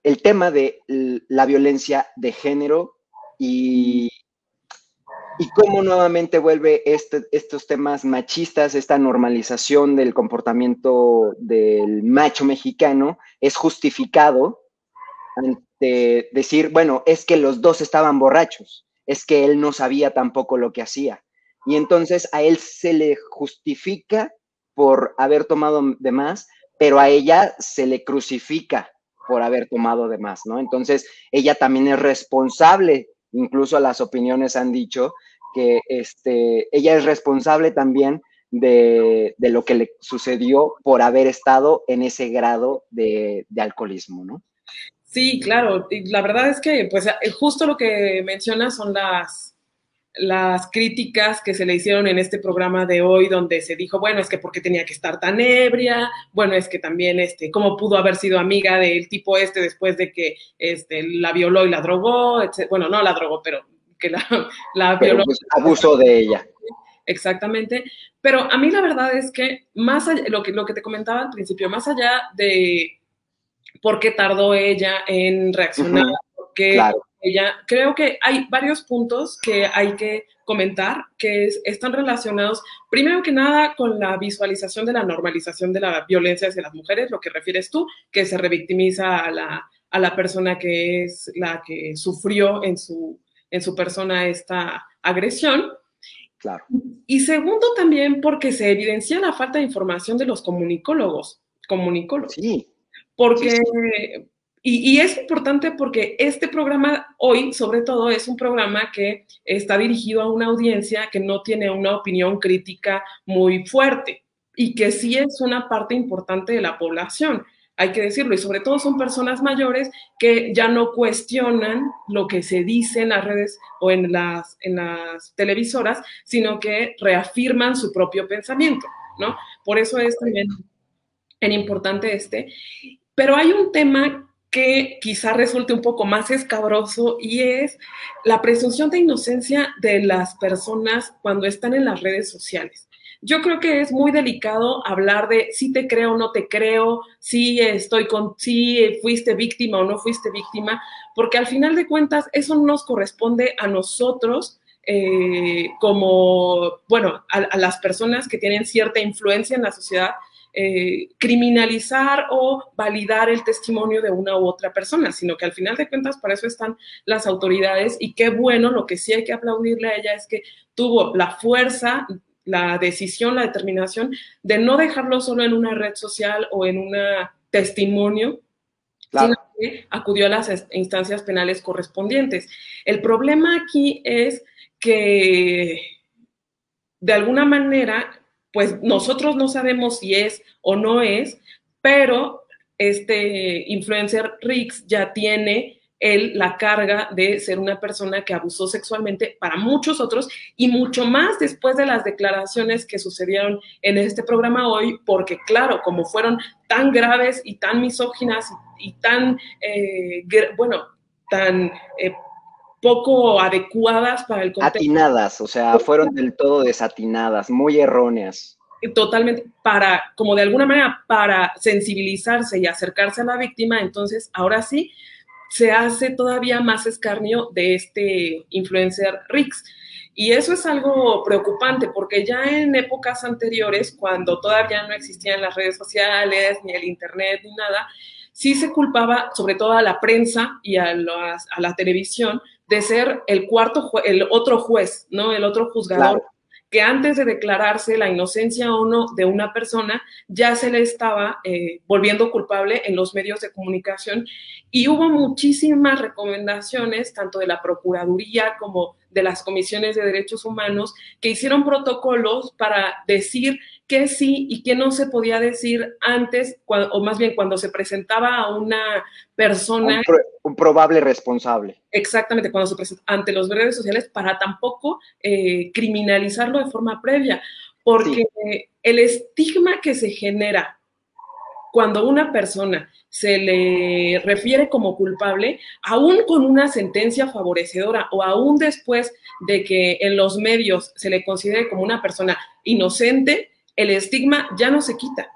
[0.03, 2.97] el tema de la violencia de género
[3.39, 4.09] y,
[5.39, 13.17] y cómo nuevamente vuelve este, estos temas machistas, esta normalización del comportamiento del macho mexicano
[13.39, 14.67] es justificado
[15.79, 20.57] de decir, bueno, es que los dos estaban borrachos, es que él no sabía tampoco
[20.57, 21.23] lo que hacía.
[21.65, 24.31] Y entonces a él se le justifica
[24.73, 26.47] por haber tomado de más,
[26.79, 28.89] pero a ella se le crucifica
[29.27, 30.59] por haber tomado de más, ¿no?
[30.59, 35.13] Entonces ella también es responsable, incluso las opiniones han dicho
[35.53, 41.83] que este, ella es responsable también de, de, lo que le sucedió por haber estado
[41.87, 44.43] en ese grado de, de alcoholismo, ¿no?
[45.07, 45.87] Sí, claro.
[45.89, 49.55] Y la verdad es que, pues, eh, justo lo que mencionas son las,
[50.15, 54.19] las críticas que se le hicieron en este programa de hoy, donde se dijo, bueno,
[54.19, 57.97] es que porque tenía que estar tan ebria, bueno, es que también, este, cómo pudo
[57.97, 62.41] haber sido amiga del tipo este después de que, este, la violó y la drogó,
[62.69, 63.65] bueno, no la drogó, pero
[63.97, 64.19] que la,
[64.75, 65.23] la violó.
[65.23, 66.45] Pues, abuso de ella.
[67.05, 67.85] Exactamente.
[68.19, 71.21] Pero a mí la verdad es que, más allá, lo que, lo que te comentaba
[71.21, 72.96] al principio, más allá de
[73.81, 76.79] por qué tardó ella en reaccionar, porque
[77.21, 83.33] ella, creo que hay varios puntos que hay que comentar que están relacionados, primero que
[83.33, 87.29] nada, con la visualización de la normalización de la violencia hacia las mujeres, lo que
[87.29, 92.63] refieres tú, que se revictimiza a la, a la persona que es la que sufrió
[92.63, 93.19] en su,
[93.51, 95.71] en su persona esta agresión.
[96.37, 96.63] Claro.
[97.07, 101.41] Y segundo también porque se evidencia la falta de información de los comunicólogos.
[101.67, 102.35] Comunicólogos.
[102.35, 102.69] Sí,
[103.17, 103.59] porque,
[104.61, 110.21] y, es importante porque este programa hoy, sobre todo, es un programa que está dirigido
[110.21, 114.23] a una audiencia que no tiene una opinión crítica muy fuerte
[114.55, 117.43] y que sí es una parte importante de la población
[117.79, 122.41] hay que decirlo, y sobre todo son personas mayores que ya no cuestionan lo que
[122.41, 127.93] se dice en las redes o en las, en las televisoras, sino que reafirman su
[127.93, 128.87] propio pensamiento,
[129.19, 129.37] ¿no?
[129.63, 130.47] Por eso es también
[131.39, 132.51] en importante este.
[133.17, 137.79] Pero hay un tema que quizá resulte un poco más escabroso y es
[138.23, 142.87] la presunción de inocencia de las personas cuando están en las redes sociales.
[143.21, 147.01] Yo creo que es muy delicado hablar de si te creo o no te creo,
[147.17, 150.79] si estoy con, si fuiste víctima o no fuiste víctima,
[151.15, 157.79] porque al final de cuentas eso nos corresponde a nosotros eh, como, bueno, a, las
[157.79, 160.11] personas que tienen cierta influencia en la sociedad,
[160.59, 165.75] eh, criminalizar o validar el testimonio de una u otra persona, sino que al final
[165.75, 169.33] de cuentas para eso están las autoridades y qué bueno, lo que sí hay que
[169.33, 170.41] aplaudirle a ella es que
[170.73, 172.07] tuvo la fuerza
[172.43, 176.95] la decisión, la determinación de no dejarlo solo en una red social o en un
[177.51, 178.41] testimonio,
[179.11, 182.49] sino que acudió a las instancias penales correspondientes.
[182.83, 184.43] El problema aquí es
[184.79, 185.81] que
[186.99, 188.21] de alguna manera,
[188.57, 191.39] pues nosotros no sabemos si es o no es,
[191.79, 192.41] pero
[192.75, 199.37] este influencer Rix ya tiene él la carga de ser una persona que abusó sexualmente
[199.39, 204.67] para muchos otros y mucho más después de las declaraciones que sucedieron en este programa
[204.67, 210.25] hoy, porque claro, como fueron tan graves y tan misóginas y, tan, eh,
[210.57, 210.83] bueno,
[211.29, 212.11] tan eh,
[212.81, 214.77] poco adecuadas para el contexto.
[214.77, 218.57] Atinadas, o sea, fueron del todo desatinadas, muy erróneas.
[218.93, 224.61] Totalmente, para, como de alguna manera, para sensibilizarse y acercarse a la víctima, entonces ahora
[224.61, 224.91] sí,
[225.49, 229.63] se hace todavía más escarnio de este influencer Rix.
[230.13, 235.55] Y eso es algo preocupante porque ya en épocas anteriores, cuando todavía no existían las
[235.55, 237.87] redes sociales, ni el Internet, ni nada,
[238.31, 243.47] sí se culpaba sobre todo a la prensa y a, la televisión de ser el
[243.47, 245.33] cuarto, el otro juez, ¿no?
[245.33, 246.21] El otro juzgador
[246.69, 251.39] que antes de declararse la inocencia o no de una persona, ya se le estaba
[251.43, 254.25] eh, volviendo culpable en los medios de comunicación
[254.69, 260.93] y hubo muchísimas recomendaciones, tanto de la Procuraduría como de las comisiones de derechos humanos,
[261.21, 267.03] que hicieron protocolos para decir qué sí y qué no se podía decir antes, o
[267.03, 269.03] más bien cuando se presentaba a una
[269.35, 270.01] persona.
[270.43, 271.81] Un, probable responsable.
[271.91, 277.41] Exactamente, cuando se presenta ante los redes sociales, para tampoco eh, criminalizarlo de forma previa,
[277.83, 278.25] porque
[278.83, 280.77] el estigma que se genera
[281.71, 288.57] cuando una persona se le refiere como culpable, aún con una sentencia favorecedora o aún
[288.57, 289.13] después
[289.47, 294.69] de que en los medios se le considere como una persona inocente, el estigma ya
[294.69, 295.31] no se quita.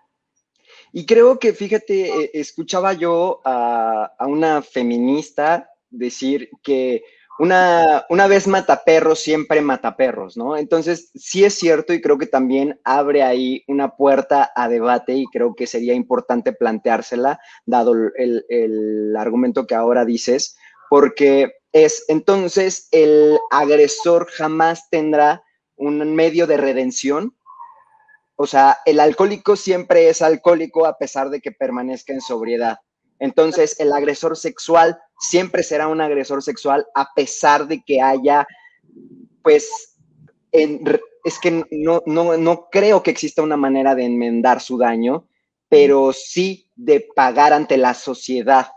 [0.91, 7.03] Y creo que, fíjate, eh, escuchaba yo a, una feminista decir que
[7.39, 10.57] una, una, vez mata perros, siempre mata perros, ¿no?
[10.57, 15.25] Entonces, sí es cierto y creo que también abre ahí una puerta a debate y
[15.27, 20.57] creo que sería importante planteársela, dado el, el argumento que ahora dices,
[20.89, 25.41] porque es entonces el agresor jamás tendrá
[25.77, 27.33] un medio de redención
[28.41, 32.79] o sea, el alcohólico siempre es alcohólico a pesar de que permanezca en sobriedad.
[33.19, 38.47] Entonces, el agresor sexual siempre será un agresor sexual a pesar de que haya,
[39.43, 39.95] pues,
[40.51, 45.27] es que no, no, no creo que exista una manera de enmendar su daño,
[45.69, 48.71] pero sí de pagar ante la sociedad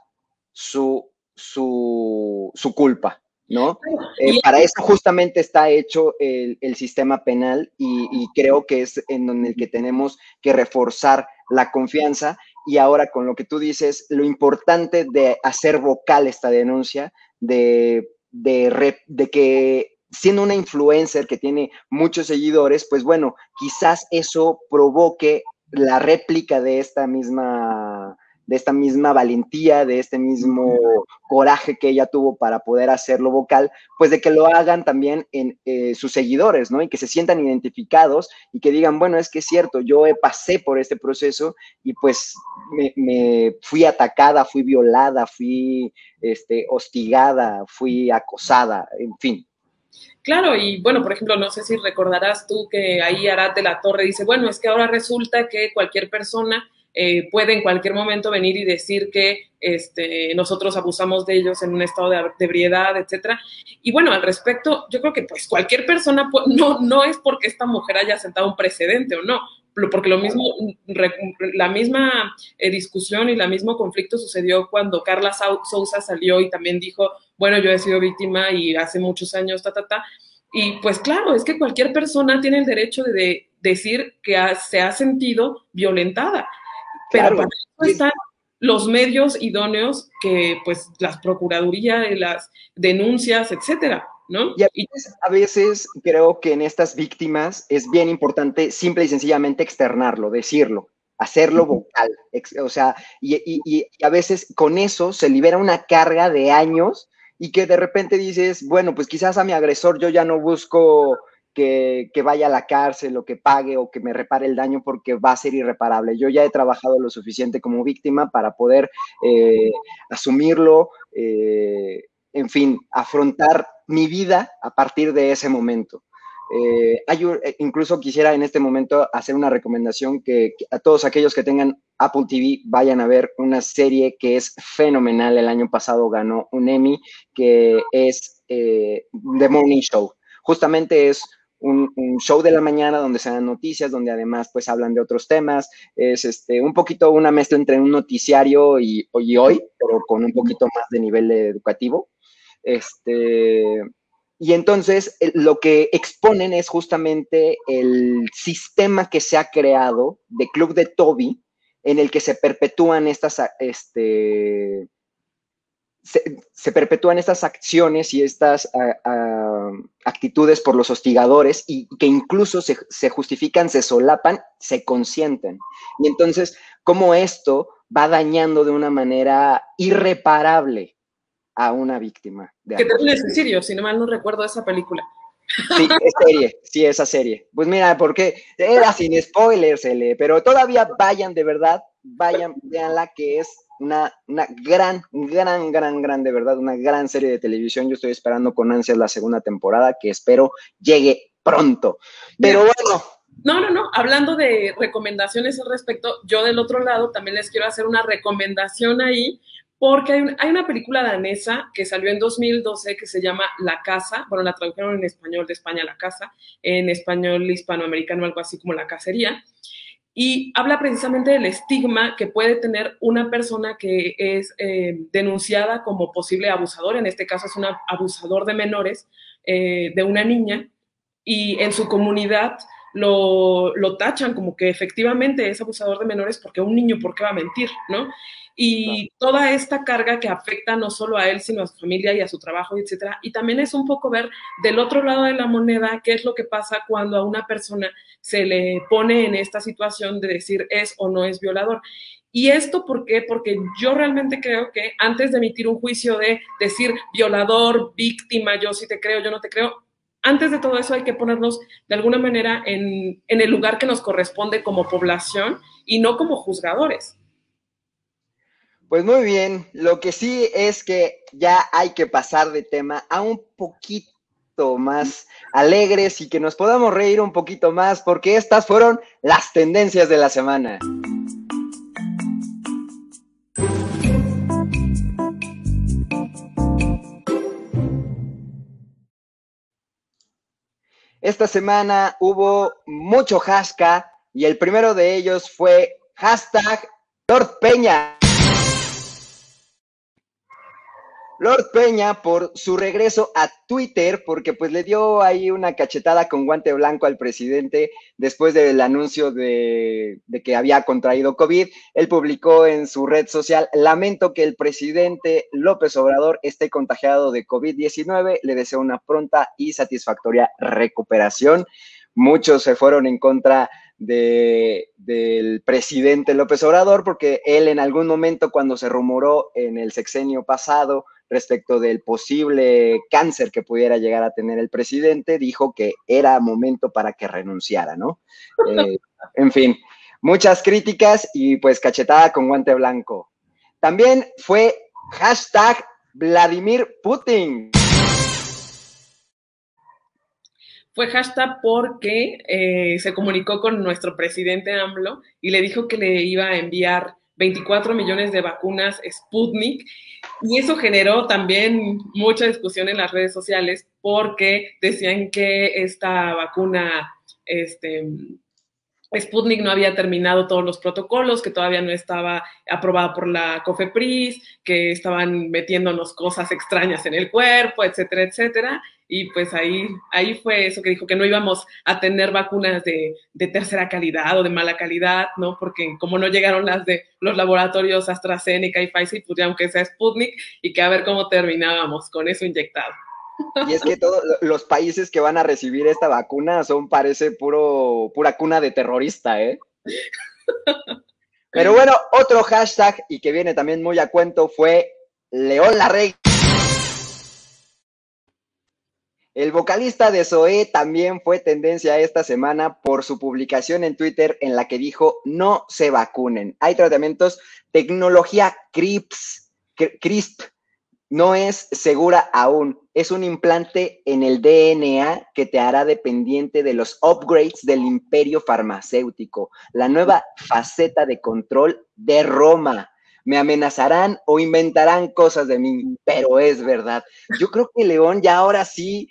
[0.52, 3.22] su, su, su culpa.
[3.48, 3.78] ¿No?
[4.18, 9.54] Eh, para eso justamente está hecho el, sistema penal y, creo que es en el
[9.54, 15.06] que tenemos que reforzar la confianza y ahora con lo que tú dices, lo importante
[15.10, 22.28] de hacer vocal esta denuncia, de, de, de que siendo una influencer que tiene muchos
[22.28, 29.84] seguidores, pues bueno, quizás eso provoque la réplica de esta misma de esta misma valentía,
[29.84, 30.78] de este mismo
[31.28, 35.58] coraje que ella tuvo para poder hacerlo vocal, pues de que lo hagan también en
[35.64, 36.82] eh, sus seguidores, ¿no?
[36.82, 40.58] Y que se sientan identificados y que digan, bueno, es que es cierto, yo pasé
[40.58, 42.34] por este proceso y pues
[42.96, 49.46] me, fui atacada, fui violada, fui este, hostigada, fui acosada, en fin.
[50.22, 53.80] Claro, y bueno, por ejemplo, no sé si recordarás tú que ahí Arad de la
[53.82, 58.30] Torre dice, bueno, es que ahora resulta que cualquier persona eh, puede en cualquier momento
[58.30, 63.40] venir y decir que este, nosotros abusamos de ellos en un estado de, ebriedad, etcétera.
[63.82, 67.66] Y bueno, al respecto, yo creo que pues cualquier persona, no, no es porque esta
[67.66, 69.40] mujer haya sentado un precedente o no,
[69.90, 70.54] porque lo mismo,
[71.54, 76.78] la misma eh, discusión y el mismo conflicto sucedió cuando Carla Sousa salió y también
[76.78, 80.04] dijo, bueno, yo he sido víctima y hace muchos años, ta, ta, ta.
[80.52, 84.36] Y pues claro, es que cualquier persona tiene el derecho de, decir que
[84.68, 86.46] se ha sentido violentada.
[87.22, 88.12] Pero para eso están
[88.60, 94.06] los medios idóneos que pues las procuradurías, las denuncias, etcétera.
[94.26, 94.54] ¿No?
[94.56, 100.30] Y a veces, creo que en estas víctimas es bien importante simple y sencillamente externarlo,
[100.30, 102.10] decirlo, hacerlo vocal,
[102.62, 107.52] o sea, y, y, a veces con eso se libera una carga de años y
[107.52, 111.18] que de repente dices, bueno, pues quizás a mi agresor yo ya no busco
[111.54, 115.14] que, vaya a la cárcel o que pague o que me repare el daño porque
[115.14, 116.18] va a ser irreparable.
[116.18, 118.90] Yo ya he trabajado lo suficiente como víctima para poder
[119.22, 119.70] eh,
[120.10, 126.02] asumirlo, eh, en fin, afrontar mi vida a partir de ese momento.
[126.54, 127.02] Eh,
[127.58, 132.24] incluso quisiera en este momento hacer una recomendación que, a todos aquellos que tengan Apple
[132.28, 135.38] TV vayan a ver una serie que es fenomenal.
[135.38, 137.00] El año pasado ganó un Emmy,
[137.32, 140.12] que es The Morning Show.
[140.42, 141.22] Justamente es
[141.60, 145.26] un, show de la mañana donde se dan noticias, donde además pues hablan de otros
[145.26, 145.68] temas.
[145.96, 150.66] Es este, un poquito una mezcla entre un noticiario y, hoy, pero con un poquito
[150.66, 152.10] más de nivel educativo.
[152.62, 153.82] Este,
[154.38, 160.74] y entonces lo que exponen es justamente el sistema que se ha creado de Club
[160.74, 161.42] de Toby,
[161.82, 164.88] en el que se perpetúan estas este,
[166.04, 169.70] se, perpetúan estas acciones y estas ah, ah,
[170.04, 175.58] actitudes por los hostigadores y que incluso se, justifican, se solapan, se consienten.
[175.98, 180.96] Y entonces, ¿cómo esto va dañando de una manera irreparable
[181.54, 182.52] a una víctima?
[182.62, 185.02] De que termina suicidio, si no mal no recuerdo esa película.
[185.76, 187.48] Sí, es serie, sí, esa serie.
[187.54, 189.82] Pues mira, porque era sin spoilers,
[190.18, 196.22] pero todavía vayan de verdad, vayan, veanla que es una, una gran, gran, gran, gran,
[196.22, 197.88] de verdad, una gran serie de televisión.
[197.88, 201.98] Yo estoy esperando con ansias la segunda temporada, que espero llegue pronto.
[202.38, 203.02] Pero bueno.
[203.42, 203.90] No, no, no.
[203.92, 209.00] Hablando de recomendaciones al respecto, yo del otro lado también les quiero hacer una recomendación
[209.00, 209.40] ahí,
[209.78, 214.24] porque hay, hay, una película danesa que salió en 2012 que se llama La Casa.
[214.30, 216.32] Bueno, la tradujeron en español de España La Casa,
[216.62, 219.44] en español hispanoamericano, algo así como La Cacería
[220.14, 226.12] y habla precisamente del estigma que puede tener una persona que es eh, denunciada como
[226.12, 229.08] posible abusador, en este caso es un abusador de menores,
[229.44, 230.70] eh, de una niña,
[231.24, 232.58] y en su comunidad
[232.94, 237.24] lo, lo, tachan como que efectivamente es abusador de menores porque un niño, ¿por qué
[237.24, 237.70] va a mentir?
[237.88, 238.08] ¿no?
[238.56, 242.20] Y toda esta carga que afecta no solo a él, sino a su familia y
[242.20, 243.18] a su trabajo, etcétera.
[243.22, 244.30] Y también es un poco ver
[244.62, 247.90] del otro lado de la moneda qué es lo que pasa cuando a una persona
[248.20, 251.82] se le pone en esta situación de decir es o no es violador.
[252.30, 253.22] ¿Y esto por qué?
[253.26, 258.72] Porque yo realmente creo que antes de emitir un juicio de decir violador, víctima, yo
[258.72, 259.83] sí te creo, yo no te creo,
[260.24, 263.86] antes de todo eso hay que ponernos de alguna manera en, en el lugar que
[263.86, 267.18] nos corresponde como población y no como juzgadores.
[268.88, 273.20] Pues muy bien, lo que sí es que ya hay que pasar de tema a
[273.22, 279.00] un poquito más alegres y que nos podamos reír un poquito más porque estas fueron
[279.22, 280.78] las tendencias de la semana.
[291.24, 296.86] Esta semana hubo mucho hashtag y el primero de ellos fue hashtag
[297.28, 298.13] Lord Peña.
[301.44, 306.46] Lord Peña por su regreso a Twitter, porque pues le dio ahí una cachetada con
[306.46, 311.68] guante blanco al presidente después del anuncio de, que había contraído COVID.
[311.92, 317.46] Él publicó en su red social, lamento que el presidente López Obrador esté contagiado de
[317.46, 321.66] COVID-19, le deseo una pronta y satisfactoria recuperación.
[322.14, 328.50] Muchos se fueron en contra de, del presidente López Obrador, porque él en algún momento
[328.50, 334.32] cuando se rumoró en el sexenio pasado respecto del posible cáncer que pudiera llegar a
[334.32, 338.20] tener el presidente, dijo que era momento para que renunciara, ¿no?
[338.86, 338.98] Eh,
[339.34, 339.76] en fin,
[340.20, 343.30] muchas críticas y pues cachetada con guante blanco.
[343.80, 344.74] También fue
[345.12, 347.70] hashtag Vladimir Putin.
[350.94, 356.22] Fue hashtag porque eh, se comunicó con nuestro presidente AMLO y le dijo que le
[356.22, 359.86] iba a enviar 24 millones de vacunas Sputnik.
[360.42, 367.12] Y eso generó también mucha discusión en las redes sociales porque decían que esta vacuna
[367.44, 368.06] este,
[369.20, 374.60] Sputnik no había terminado todos los protocolos, que todavía no estaba aprobado por la COFEPRIS,
[374.64, 378.82] que estaban metiéndonos cosas extrañas en el cuerpo, etcétera, etcétera.
[379.06, 383.14] Y pues ahí, ahí fue eso que dijo, que no íbamos a tener vacunas de,
[383.34, 385.56] de tercera calidad o de mala calidad, ¿no?
[385.58, 389.84] Porque como no llegaron las de los laboratorios AstraZeneca y Pfizer, pues ya aunque sea
[389.84, 392.94] Sputnik, y que a ver cómo terminábamos con eso inyectado.
[393.68, 398.12] Y es que todos los países que van a recibir esta vacuna son, parece, puro,
[398.14, 399.58] pura cuna de terrorista, ¿eh?
[401.50, 404.92] Pero bueno, otro hashtag y que viene también muy a cuento fue
[405.30, 406.16] León Larregui.
[409.34, 414.54] El vocalista de Zoé también fue tendencia esta semana por su publicación en Twitter en
[414.54, 416.56] la que dijo no se vacunen.
[416.60, 417.40] Hay tratamientos,
[417.72, 419.12] tecnología CRISP,
[420.00, 420.42] CRISP
[421.14, 422.76] no es segura aún.
[422.92, 428.40] Es un implante en el DNA que te hará dependiente de los upgrades del imperio
[428.40, 432.90] farmacéutico, la nueva faceta de control de Roma.
[433.24, 437.04] Me amenazarán o inventarán cosas de mí, pero es verdad.
[437.38, 439.08] Yo creo que León ya ahora sí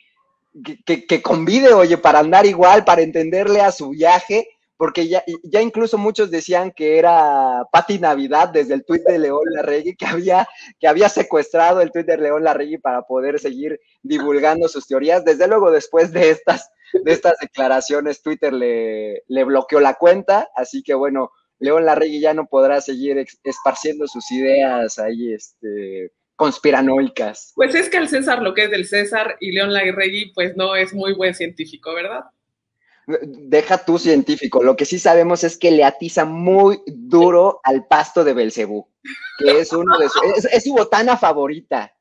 [0.85, 5.61] que, que, convide, oye, para andar igual, para entenderle a su viaje, porque ya, ya
[5.61, 10.47] incluso muchos decían que era Pati Navidad desde el tuit de León Larregui, que había,
[10.79, 15.23] que había secuestrado el tuit de León Larregui para poder seguir divulgando sus teorías.
[15.23, 20.83] Desde luego, después de estas, de estas declaraciones, Twitter le, le bloqueó la cuenta, así
[20.83, 27.53] que bueno, León Larregui ya no podrá seguir esparciendo sus ideas ahí, este, conspiranoicas.
[27.55, 30.75] Pues es que el César lo que es del César y León Larregui pues no
[30.75, 32.21] es muy buen científico, ¿verdad?
[33.05, 38.23] Deja tú científico, lo que sí sabemos es que le atiza muy duro al pasto
[38.23, 38.87] de Belcebú,
[39.39, 41.93] que es uno de su, es, su botana favorita.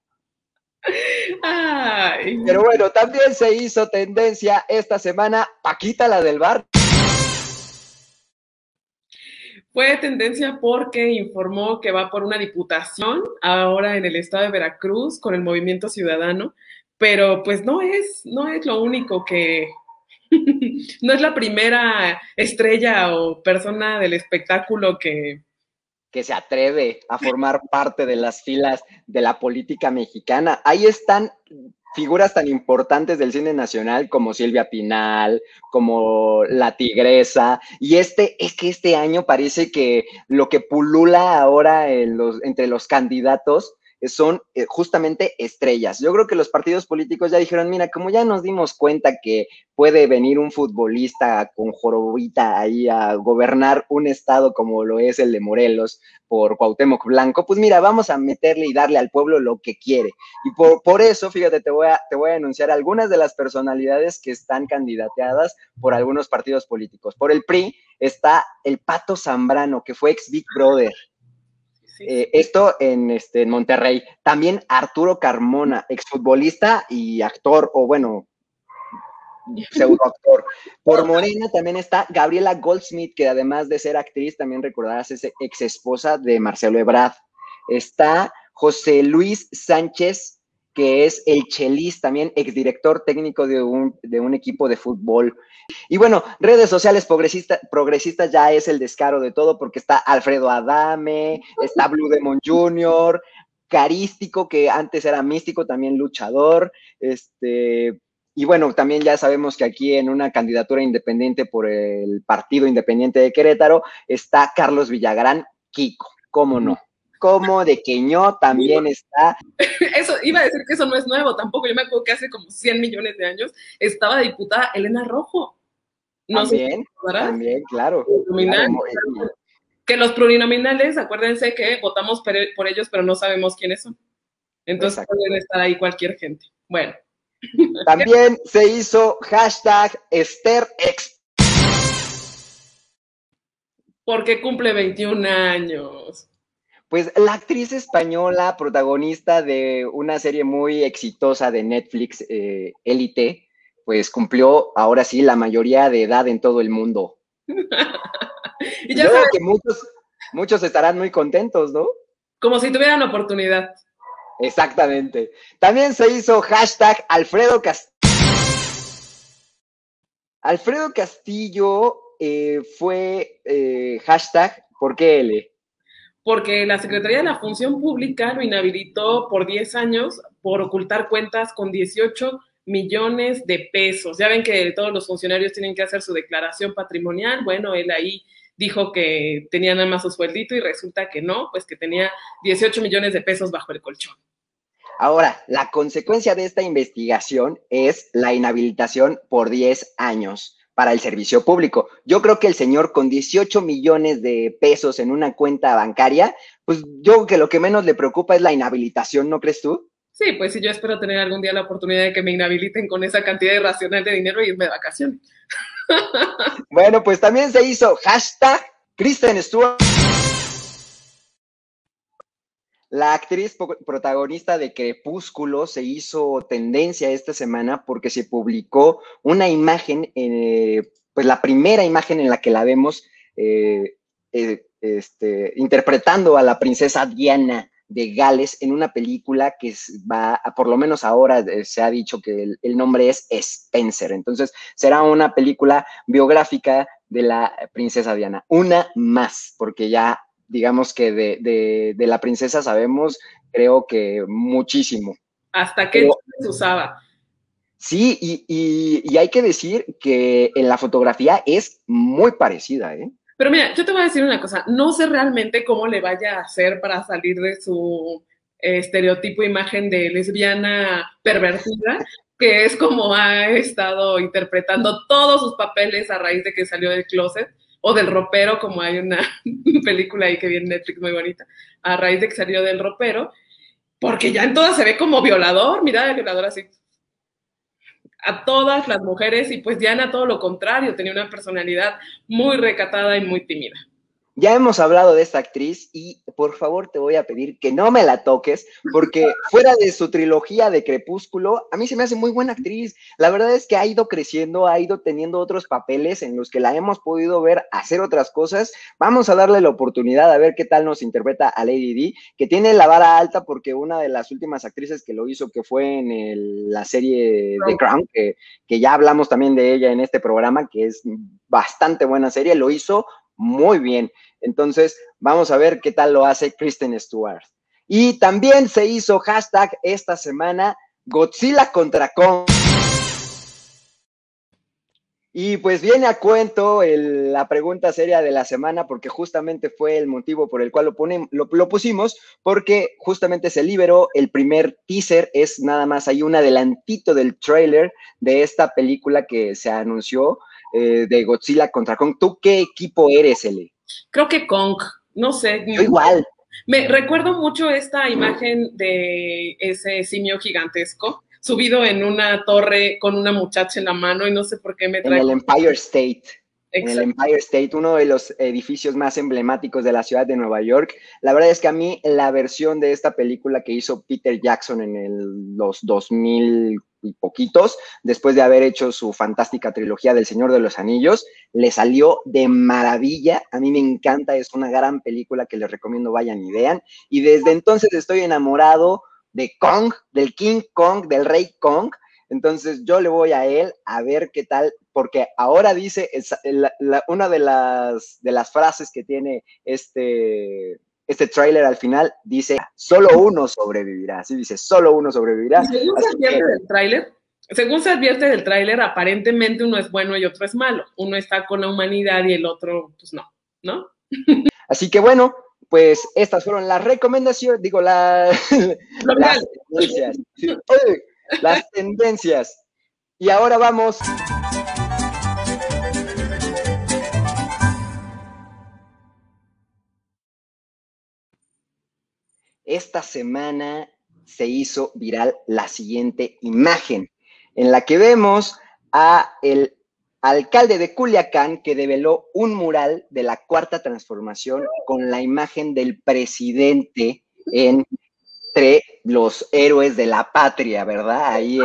[2.45, 6.67] Pero bueno, también se hizo tendencia esta semana Paquita la del bar.
[9.73, 15.19] Fue tendencia porque informó que va por una diputación ahora en el estado de Veracruz
[15.19, 16.55] con el Movimiento Ciudadano,
[16.99, 19.69] pero pues no es, no es lo único que,
[21.03, 25.45] no es la primera estrella o persona del espectáculo que,
[26.11, 30.61] que se atreve a formar parte de las filas de la política mexicana.
[30.65, 31.31] Ahí están
[31.95, 38.57] figuras tan importantes del cine nacional como Silvia Pinal, como La Tigresa, y este es
[38.57, 43.75] que este año parece que lo que pulula ahora entre los candidatos
[44.09, 46.01] son eh, justamente estrellas.
[46.01, 49.47] Yo creo que los partidos políticos ya dijeron, mira, como ya nos dimos cuenta que
[49.75, 55.33] puede venir un futbolista con jorobita ahí a gobernar un estado como lo es el
[55.33, 59.59] de Morelos por Cuauhtémoc Blanco, pues mira, vamos a meterle y darle al pueblo lo
[59.59, 60.11] que quiere.
[60.45, 63.35] Y por, por eso, fíjate, te voy, a, te voy a anunciar algunas de las
[63.35, 67.15] personalidades que están candidateadas por algunos partidos políticos.
[67.15, 70.93] Por el PRI está el Pato Zambrano, que fue ex Big Brother.
[72.01, 74.03] Eh, esto en, este, en Monterrey.
[74.23, 78.27] También Arturo Carmona, exfutbolista y actor, o bueno,
[79.71, 80.45] pseudo actor.
[80.83, 85.63] Por Morena también está Gabriela Goldsmith, que además de ser actriz, también recordarás es ex
[85.63, 87.15] esposa de Marcelo Ebrard.
[87.69, 90.42] Está José Luis Sánchez,
[90.75, 95.37] que es el Chelis, también exdirector técnico de un, de un equipo de fútbol.
[95.89, 100.51] Y bueno, redes sociales progresistas progresistas ya es el descaro de todo, porque está Alfredo
[100.51, 103.21] Adame, está Blue Demon Jr.,
[103.69, 107.99] Carístico, que antes era místico, también luchador, este,
[108.35, 113.21] y bueno, también ya sabemos que aquí en una candidatura independiente por el Partido Independiente
[113.21, 116.79] de Querétaro está Carlos Villagrán, Kiko, ¿cómo no?
[117.23, 119.37] Como de Queñó también está.
[119.97, 121.69] Eso, iba a decir que eso no es nuevo tampoco.
[121.69, 125.57] Yo me acuerdo que hace como 100 millones de años estaba diputada Elena Rojo.
[126.27, 128.05] No también, también, claro.
[129.87, 133.97] Que los plurinominales, acuérdense que votamos por ellos, pero no sabemos quiénes son.
[134.67, 136.47] Entonces pueden estar ahí cualquier gente.
[136.69, 136.93] Bueno.
[137.87, 141.21] También se hizo hashtag EstherX.
[144.05, 146.29] Porque cumple 21 años.
[146.93, 153.49] Pues la actriz española, protagonista de una serie muy exitosa de Netflix, eh, Élite,
[153.87, 157.17] pues cumplió ahora sí la mayoría de edad en todo el mundo.
[157.49, 159.89] y ya que muchos,
[160.35, 161.89] muchos estarán muy contentos, ¿no?
[162.39, 163.71] Como si tuvieran oportunidad.
[164.41, 165.31] Exactamente.
[165.59, 167.97] También se hizo hashtag Alfredo Castillo.
[170.43, 175.52] Alfredo Castillo eh, fue eh, hashtag, ¿por qué L?
[176.25, 181.53] Porque la Secretaría de la Función Pública lo inhabilitó por 10 años por ocultar cuentas
[181.53, 184.19] con 18 millones de pesos.
[184.19, 187.45] Ya ven que todos los funcionarios tienen que hacer su declaración patrimonial.
[187.45, 188.23] Bueno, él ahí
[188.57, 192.13] dijo que tenía nada más su sueldito y resulta que no, pues que tenía
[192.45, 194.15] 18 millones de pesos bajo el colchón.
[194.99, 201.45] Ahora, la consecuencia de esta investigación es la inhabilitación por 10 años para el servicio
[201.45, 201.89] público.
[202.05, 206.83] Yo creo que el señor con 18 millones de pesos en una cuenta bancaria, pues
[207.01, 209.91] yo creo que lo que menos le preocupa es la inhabilitación, ¿no crees tú?
[210.13, 213.03] Sí, pues sí, yo espero tener algún día la oportunidad de que me inhabiliten con
[213.03, 215.21] esa cantidad irracional de dinero y irme de vacaciones.
[216.71, 218.61] bueno, pues también se hizo hashtag
[218.95, 219.92] Kristen Stewart.
[222.93, 230.13] La actriz protagonista de Crepúsculo se hizo tendencia esta semana porque se publicó una imagen,
[230.15, 233.97] eh, pues la primera imagen en la que la vemos eh,
[234.33, 239.75] eh, este, interpretando a la princesa Diana de Gales en una película que
[240.11, 244.13] va, por lo menos ahora se ha dicho que el, nombre es Spencer.
[244.13, 248.45] Entonces será una película biográfica de la princesa Diana.
[248.49, 250.21] Una más, porque ya
[250.53, 253.19] digamos que de, la princesa sabemos,
[253.51, 255.17] creo que muchísimo.
[255.51, 256.99] Hasta que se usaba.
[257.79, 263.11] Sí, y, hay que decir que en la fotografía es muy parecida, ¿eh?
[263.39, 266.37] Pero mira, yo te voy a decir una cosa, no sé realmente cómo le vaya
[266.37, 268.23] a hacer para salir de su
[268.59, 271.99] estereotipo imagen de lesbiana pervertida,
[272.39, 277.07] que es como ha estado interpretando todos sus papeles a raíz de que salió del
[277.07, 277.49] closet
[277.83, 279.21] o del ropero, como hay una
[279.85, 281.47] película ahí que viene en Netflix muy bonita,
[281.83, 283.33] a raíz de que salió del ropero,
[284.01, 286.65] porque ya en todas se ve como violador, mira el violador así.
[288.25, 293.17] A todas las mujeres, y pues Diana todo lo contrario, tenía una personalidad muy recatada
[293.17, 293.77] y muy tímida.
[294.35, 297.91] Ya hemos hablado de esta actriz y por favor te voy a pedir que no
[297.91, 302.15] me la toques porque fuera de su trilogía de Crepúsculo, a mí se me hace
[302.15, 302.95] muy buena actriz.
[303.19, 306.61] La verdad es que ha ido creciendo, ha ido teniendo otros papeles en los que
[306.61, 308.73] la hemos podido ver hacer otras cosas.
[308.99, 312.47] Vamos a darle la oportunidad a ver qué tal nos interpreta a Lady D, que
[312.47, 315.99] tiene la vara alta porque una de las últimas actrices que lo hizo, que fue
[315.99, 320.69] en la serie The Crown, que, que ya hablamos también de ella en este programa,
[320.73, 321.03] que es
[321.49, 323.05] bastante buena serie, lo hizo
[323.43, 324.11] muy bien.
[324.41, 327.43] Entonces, vamos a ver qué tal lo hace Kristen Stewart.
[327.89, 332.47] Y también se hizo hashtag esta semana Godzilla contra Kong.
[335.35, 340.07] Y pues viene a cuento la pregunta seria de la semana, porque justamente fue el
[340.07, 340.95] motivo por el cual
[341.31, 346.37] lo, lo, pusimos, porque justamente se liberó el primer teaser, es nada más hay un
[346.37, 350.39] adelantito del trailer de esta película que se anunció
[350.73, 352.17] eh, de Godzilla contra Kong.
[352.19, 353.73] ¿Tú qué equipo eres, Eli?
[354.11, 354.77] Creo que Kong,
[355.15, 355.65] no sé.
[355.67, 356.25] igual.
[356.67, 363.33] Me recuerdo mucho esta imagen de ese simio gigantesco subido en una torre con una
[363.33, 365.19] muchacha en la mano y no sé por qué me trae.
[365.21, 366.23] En el Empire State.
[366.73, 370.63] En el Empire State, uno de los edificios más emblemáticos de la ciudad de Nueva
[370.63, 370.95] York.
[371.21, 374.81] La verdad es que a mí la versión de esta película que hizo Peter Jackson
[374.81, 380.53] en el, los 2000 y poquitos, después de haber hecho su fantástica trilogía del Señor
[380.53, 383.43] de los Anillos, le salió de maravilla.
[383.51, 386.83] A mí me encanta, es una gran película que les recomiendo vayan y vean.
[387.11, 389.03] Y desde entonces estoy enamorado
[389.33, 391.91] de Kong, del King Kong, del Rey Kong.
[392.33, 396.09] Entonces yo le voy a él a ver qué tal, porque ahora dice,
[397.07, 403.19] una de las, de las frases que tiene este, este tráiler al final dice, solo
[403.19, 405.63] uno sobrevivirá, así dice, solo uno sobrevivirá.
[405.67, 407.13] Según se advierte del tráiler,
[407.51, 410.87] según se advierte del tráiler, aparentemente uno es bueno y otro es malo.
[410.97, 413.31] Uno está con la humanidad y el otro, pues no,
[413.63, 413.89] ¿no?
[414.69, 415.35] Así que bueno,
[415.69, 418.49] pues estas fueron las recomendaciones, digo, las
[419.69, 420.17] tendencias.
[421.41, 422.67] las tendencias.
[423.19, 423.99] Y ahora vamos
[432.65, 433.91] esta semana
[434.25, 437.11] se hizo viral la siguiente imagen,
[437.55, 438.59] en la que vemos
[438.93, 439.77] a el
[440.23, 446.01] alcalde de Culiacán que develó un mural de la cuarta transformación con la imagen del
[446.01, 447.25] presidente
[448.55, 451.33] entre los héroes de la patria, ¿verdad?
[451.33, 451.59] Ahí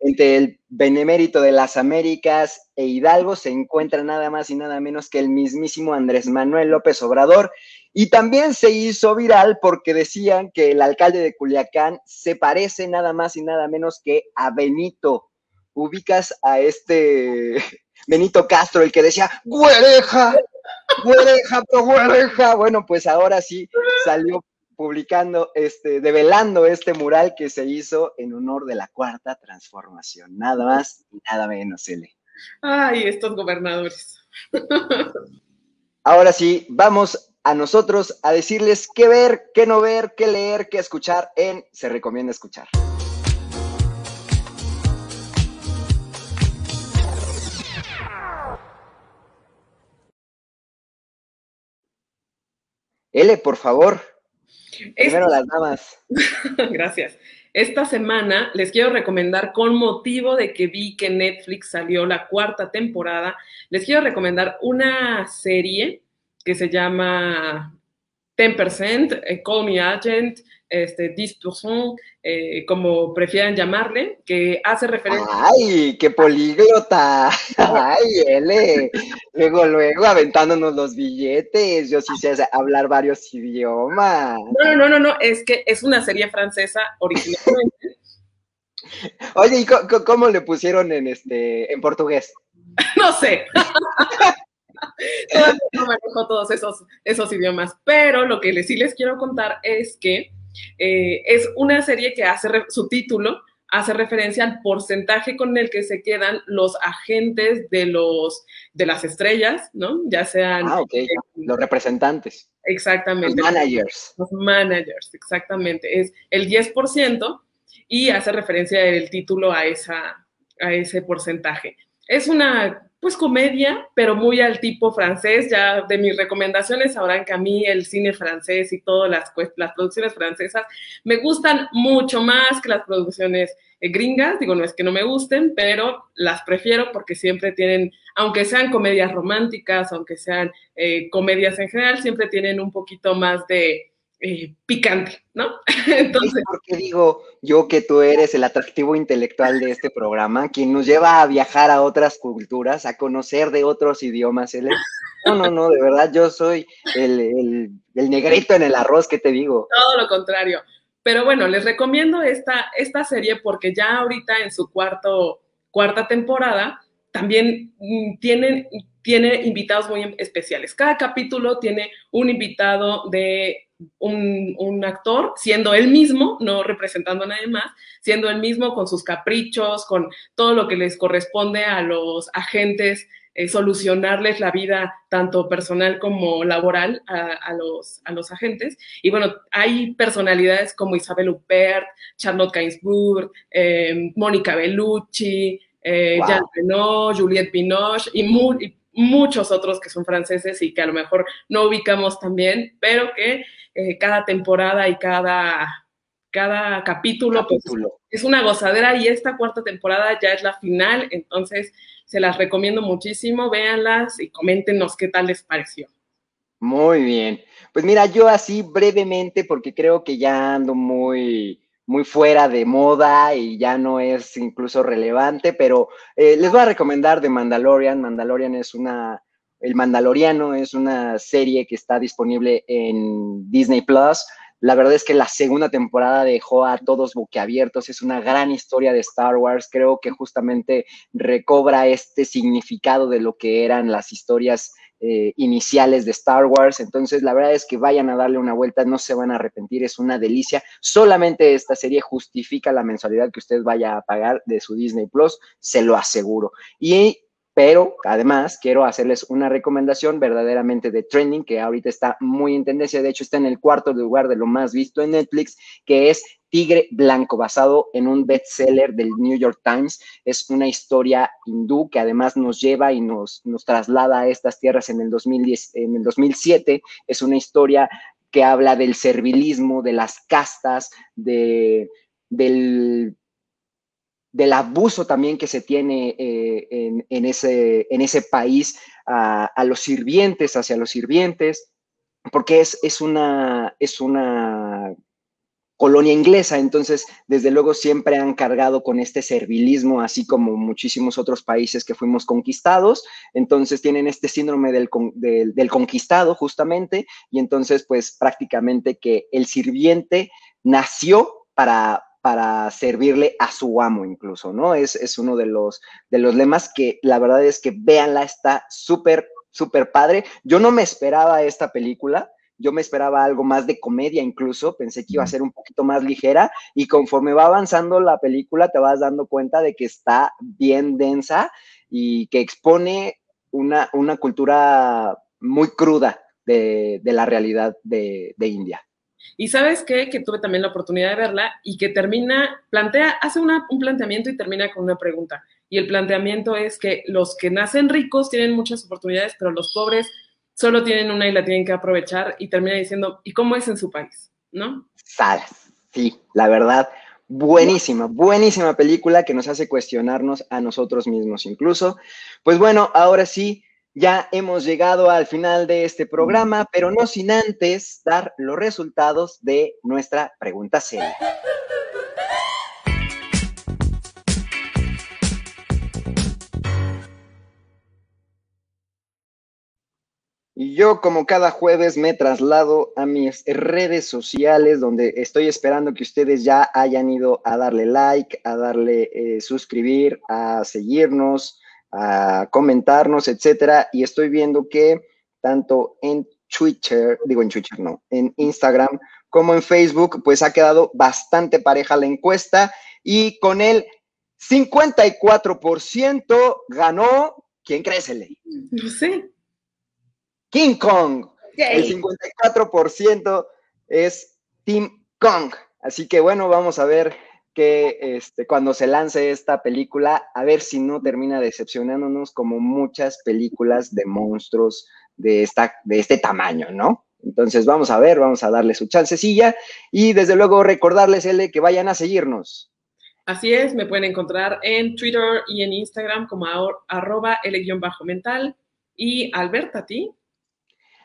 [0.00, 5.08] entre el benemérito de las Américas e Hidalgo se encuentra nada más y nada menos
[5.08, 7.52] que el mismísimo Andrés Manuel López Obrador.
[7.92, 13.12] Y también se hizo viral porque decían que el alcalde de Culiacán se parece nada
[13.12, 15.28] más y nada menos que a Benito.
[15.74, 17.62] Ubicas a este
[18.08, 20.34] Benito Castro, el que decía, güereja,
[21.04, 22.54] güereja, güereja.
[22.56, 23.68] Bueno, pues ahora sí
[24.04, 24.42] salió
[24.76, 30.36] publicando, este, develando este mural que se hizo en honor de la cuarta transformación.
[30.38, 32.10] Nada más y nada menos, L.
[32.60, 34.18] Ay, estos gobernadores.
[36.04, 40.78] Ahora sí, vamos a nosotros a decirles qué ver, qué no ver, qué leer, qué
[40.78, 42.68] escuchar en Se Recomienda Escuchar.
[53.12, 54.11] L, por favor.
[54.96, 55.98] Primero las damas.
[56.70, 57.18] Gracias.
[57.52, 62.70] Esta semana les quiero recomendar, con motivo de que vi que Netflix salió la cuarta
[62.70, 63.36] temporada,
[63.68, 66.02] les quiero recomendar una serie
[66.44, 67.78] que se llama
[68.36, 70.40] 10%, eh, Call Me Agent,
[70.72, 75.28] este, 10%, eh, como prefieran llamarle, que hace referencia...
[75.30, 77.28] ¡Ay, qué políglota!
[77.58, 78.90] ¡Ay, L!
[79.34, 81.90] Luego, luego, aventándonos los billetes.
[81.90, 84.38] Yo sí sé hablar varios idiomas.
[84.64, 87.98] No, no, no, no, es que es una serie francesa originalmente.
[89.34, 92.32] Oye, ¿y cómo, le pusieron en, este, en portugués?
[92.96, 93.44] no sé.
[95.74, 100.32] no manejo todos esos, esos idiomas, pero lo que sí les quiero contar es que
[100.78, 103.42] eh, es una serie que hace su título
[103.72, 108.44] hace referencia al porcentaje con el que se quedan los agentes de los
[108.74, 110.02] de las estrellas, ¿no?
[110.04, 111.08] Ya sean ah, okay.
[111.36, 112.50] los representantes.
[112.64, 113.34] Exactamente.
[113.40, 114.14] Los managers.
[114.18, 116.00] Los managers, exactamente.
[116.00, 117.40] Es el 10%
[117.88, 120.26] y hace referencia el título a esa
[120.60, 121.76] a ese porcentaje.
[122.06, 125.50] Es una pues comedia, pero muy al tipo francés.
[125.50, 129.72] Ya de mis recomendaciones sabrán que a mí el cine francés y todas las, las
[129.72, 130.62] producciones francesas
[131.02, 134.38] me gustan mucho más que las producciones eh, gringas.
[134.38, 138.70] Digo, no es que no me gusten, pero las prefiero porque siempre tienen, aunque sean
[138.70, 143.91] comedias románticas, aunque sean eh, comedias en general, siempre tienen un poquito más de
[144.24, 145.46] eh, picante, ¿no?
[145.88, 146.44] Entonces.
[146.46, 151.20] Porque digo yo que tú eres el atractivo intelectual de este programa, quien nos lleva
[151.20, 154.52] a viajar a otras culturas, a conocer de otros idiomas.
[155.24, 156.66] No, no, no, de verdad, yo soy
[156.96, 159.68] el, negrito en el arroz, ¿qué te digo?
[159.72, 160.62] Todo lo contrario.
[161.04, 166.80] Pero bueno, les recomiendo esta, esta serie porque ya ahorita en su cuarto, cuarta temporada
[167.12, 168.66] también mm, tienen,
[169.00, 170.74] tiene invitados muy especiales.
[170.74, 173.68] Cada capítulo tiene un invitado de
[173.98, 177.66] un, actor siendo él mismo, no representando a nadie más,
[178.00, 183.08] siendo él mismo con sus caprichos, con todo lo que les corresponde a los agentes,
[183.34, 188.76] eh, solucionarles la vida tanto personal como laboral a, los, a los agentes.
[189.02, 197.14] Y bueno, hay personalidades como Isabel Huppert, Charlotte Gainsbourg, eh, Mónica Bellucci, eh, Jean Reno,
[197.14, 201.64] Juliette Binoche y, y muchos otros que son franceses y que a lo mejor no
[201.64, 205.68] ubicamos también, pero que eh, cada temporada y cada,
[206.30, 207.62] cada capítulo, Pues,
[208.10, 211.72] es una gozadera y esta cuarta temporada ya es la final, entonces
[212.04, 215.88] se las recomiendo muchísimo, véanlas y coméntenos qué tal les pareció.
[216.60, 217.40] Muy bien.
[217.72, 223.34] Pues mira, yo así brevemente, porque creo que ya ando muy, muy fuera de moda
[223.34, 228.00] y ya no es incluso relevante, pero eh, les voy a recomendar The Mandalorian.
[228.00, 229.22] Mandalorian es una
[229.62, 234.26] el Mandaloriano es una serie que está disponible en Disney Plus.
[234.58, 237.88] La verdad es que la segunda temporada dejó a todos boquiabiertos.
[237.88, 239.68] Es una gran historia de Star Wars.
[239.70, 246.12] Creo que justamente recobra este significado de lo que eran las historias eh, iniciales de
[246.12, 246.80] Star Wars.
[246.80, 249.84] Entonces, la verdad es que vayan a darle una vuelta, no se van a arrepentir,
[249.84, 250.62] es una delicia.
[250.80, 255.38] Solamente esta serie justifica la mensualidad que usted vaya a pagar de su Disney Plus,
[255.58, 256.52] se lo aseguro.
[256.78, 257.18] Y
[257.54, 263.02] pero además quiero hacerles una recomendación verdaderamente de trending que ahorita está muy en tendencia.
[263.02, 266.24] De hecho, está en el cuarto lugar de lo más visto en Netflix, que es
[266.48, 270.00] Tigre Blanco, basado en un bestseller del New York Times.
[270.24, 274.88] Es una historia hindú que además nos lleva y nos, nos traslada a estas tierras
[274.88, 276.82] en el, 2010, en el 2007.
[277.06, 277.88] Es una historia
[278.30, 281.90] que habla del servilismo, de las castas, de,
[282.30, 283.16] del
[284.32, 290.56] del abuso también que se tiene eh, en, ese, en ese país a, los sirvientes,
[290.56, 291.70] hacia los sirvientes,
[292.30, 294.94] porque es, es, una, es una
[295.76, 301.42] colonia inglesa, entonces desde luego siempre han cargado con este servilismo, así como muchísimos otros
[301.42, 303.04] países que fuimos conquistados,
[303.34, 309.46] entonces tienen este síndrome del, del, del conquistado justamente, y entonces pues prácticamente que el
[309.46, 310.30] sirviente
[310.62, 314.74] nació para, para servirle a su amo incluso, ¿no?
[314.74, 318.64] Es, es uno de los, de los lemas que la verdad es que véanla, está
[318.70, 320.24] súper, súper padre.
[320.44, 325.04] Yo no me esperaba esta película, yo me esperaba algo más de comedia incluso, pensé
[325.04, 328.78] que iba a ser un poquito más ligera y conforme va avanzando la película te
[328.78, 331.50] vas dando cuenta de que está bien densa
[331.90, 333.18] y que expone
[333.50, 338.80] una, una cultura muy cruda de, la realidad de, India.
[339.36, 340.10] Y sabes qué?
[340.10, 344.36] Que tuve también la oportunidad de verla y que termina, plantea, hace un planteamiento y
[344.36, 345.44] termina con una pregunta.
[345.68, 350.10] Y el planteamiento es que los que nacen ricos tienen muchas oportunidades, pero los pobres
[350.54, 353.78] solo tienen una y la tienen que aprovechar y termina diciendo, ¿y cómo es en
[353.78, 354.30] su país?
[354.52, 354.86] ¿No?
[355.92, 356.90] Sí, la verdad,
[357.26, 361.96] buenísima, buenísima película que nos hace cuestionarnos a nosotros mismos incluso.
[362.42, 363.64] Pues bueno, ahora sí,
[363.94, 369.38] ya hemos llegado al final de este programa, pero no sin antes dar los resultados
[369.42, 371.14] de nuestra pregunta seria.
[380.54, 386.04] Y yo, como cada jueves, me traslado a mis redes sociales, donde estoy esperando que
[386.04, 391.61] ustedes ya hayan ido a darle like, a darle eh, suscribir, a seguirnos,
[391.92, 393.88] a comentarnos, etcétera.
[393.92, 395.00] Y estoy viendo que
[395.40, 400.90] tanto en Twitter, digo en Twitter, no, en Instagram como en Facebook, pues ha quedado
[400.92, 403.86] bastante pareja la encuesta y con el
[404.38, 408.36] 54% ganó, ¿quién créesele?
[408.44, 409.30] No sé.
[410.50, 411.28] King Kong.
[411.56, 413.46] El 54%
[413.88, 415.54] es Team Kong.
[415.80, 417.16] Así que bueno, vamos a ver
[417.54, 423.22] que este, cuando se lance esta película, a ver si no termina decepcionándonos como muchas
[423.24, 427.06] películas de monstruos de, esta, de este tamaño, ¿no?
[427.22, 429.54] Entonces vamos a ver, vamos a darle su chancecilla
[429.90, 432.72] y desde luego recordarles, L, que vayan a seguirnos.
[433.24, 436.46] Así es, me pueden encontrar en Twitter y en Instagram como
[436.88, 438.56] arroba L-mental.
[438.96, 440.10] Y Alberta, ¿a ti?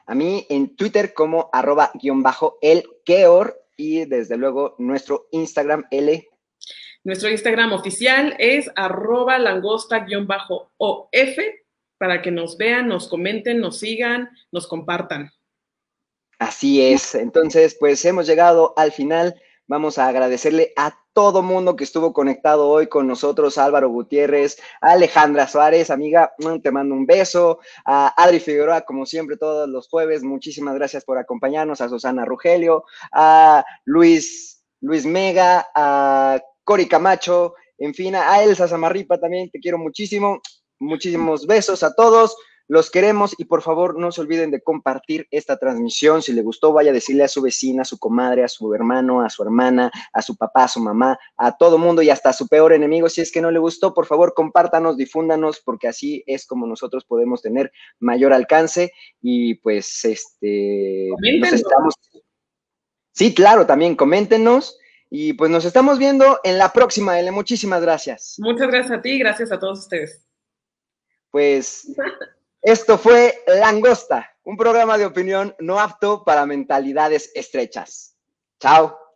[0.07, 5.85] A mí en Twitter como arroba guion bajo el Keor y desde luego nuestro Instagram
[5.91, 6.27] L
[7.07, 11.07] nuestro Instagram oficial es arroba langosta-of
[11.97, 15.31] para que nos vean, nos comenten, nos sigan, nos compartan.
[16.37, 17.15] Así es.
[17.15, 19.41] Entonces, pues hemos llegado al final.
[19.67, 25.47] Vamos a agradecerle a todo mundo que estuvo conectado hoy con nosotros, Álvaro Gutiérrez, Alejandra
[25.47, 30.23] Suárez, amiga, mm, te mando un beso, a Adri Figueroa, como siempre, todos los jueves,
[30.23, 32.83] muchísimas gracias por acompañarnos, a Susana Rugelio,
[33.13, 39.77] a Luis, Luis Mega, a Cori Camacho, en fin, a Elsa Zamarripa también, te quiero
[39.77, 40.41] muchísimo.
[40.79, 42.35] Muchísimos besos a todos.
[42.67, 46.21] Los queremos y por favor no se olviden de compartir esta transmisión.
[46.21, 49.21] Si le gustó, vaya a decirle a su vecina, a su comadre, a su hermano,
[49.21, 52.33] a su hermana, a su papá, a su mamá, a todo mundo y hasta a
[52.33, 53.07] su peor enemigo.
[53.07, 57.05] Si es que no le gustó, por favor compártanos, difúndanos, porque así es como nosotros
[57.05, 58.91] podemos tener mayor alcance
[59.21, 61.07] y pues este...
[61.11, 61.21] Nos
[63.13, 64.77] Sí, claro, también coméntenos
[65.09, 67.31] y pues nos estamos viendo en la próxima, L.
[67.31, 68.35] Muchísimas gracias.
[68.39, 70.25] Muchas gracias a ti y gracias a todos ustedes.
[71.31, 71.87] Pues
[72.61, 78.15] esto fue Langosta, un programa de opinión no apto para mentalidades estrechas.
[78.59, 79.06] Chao.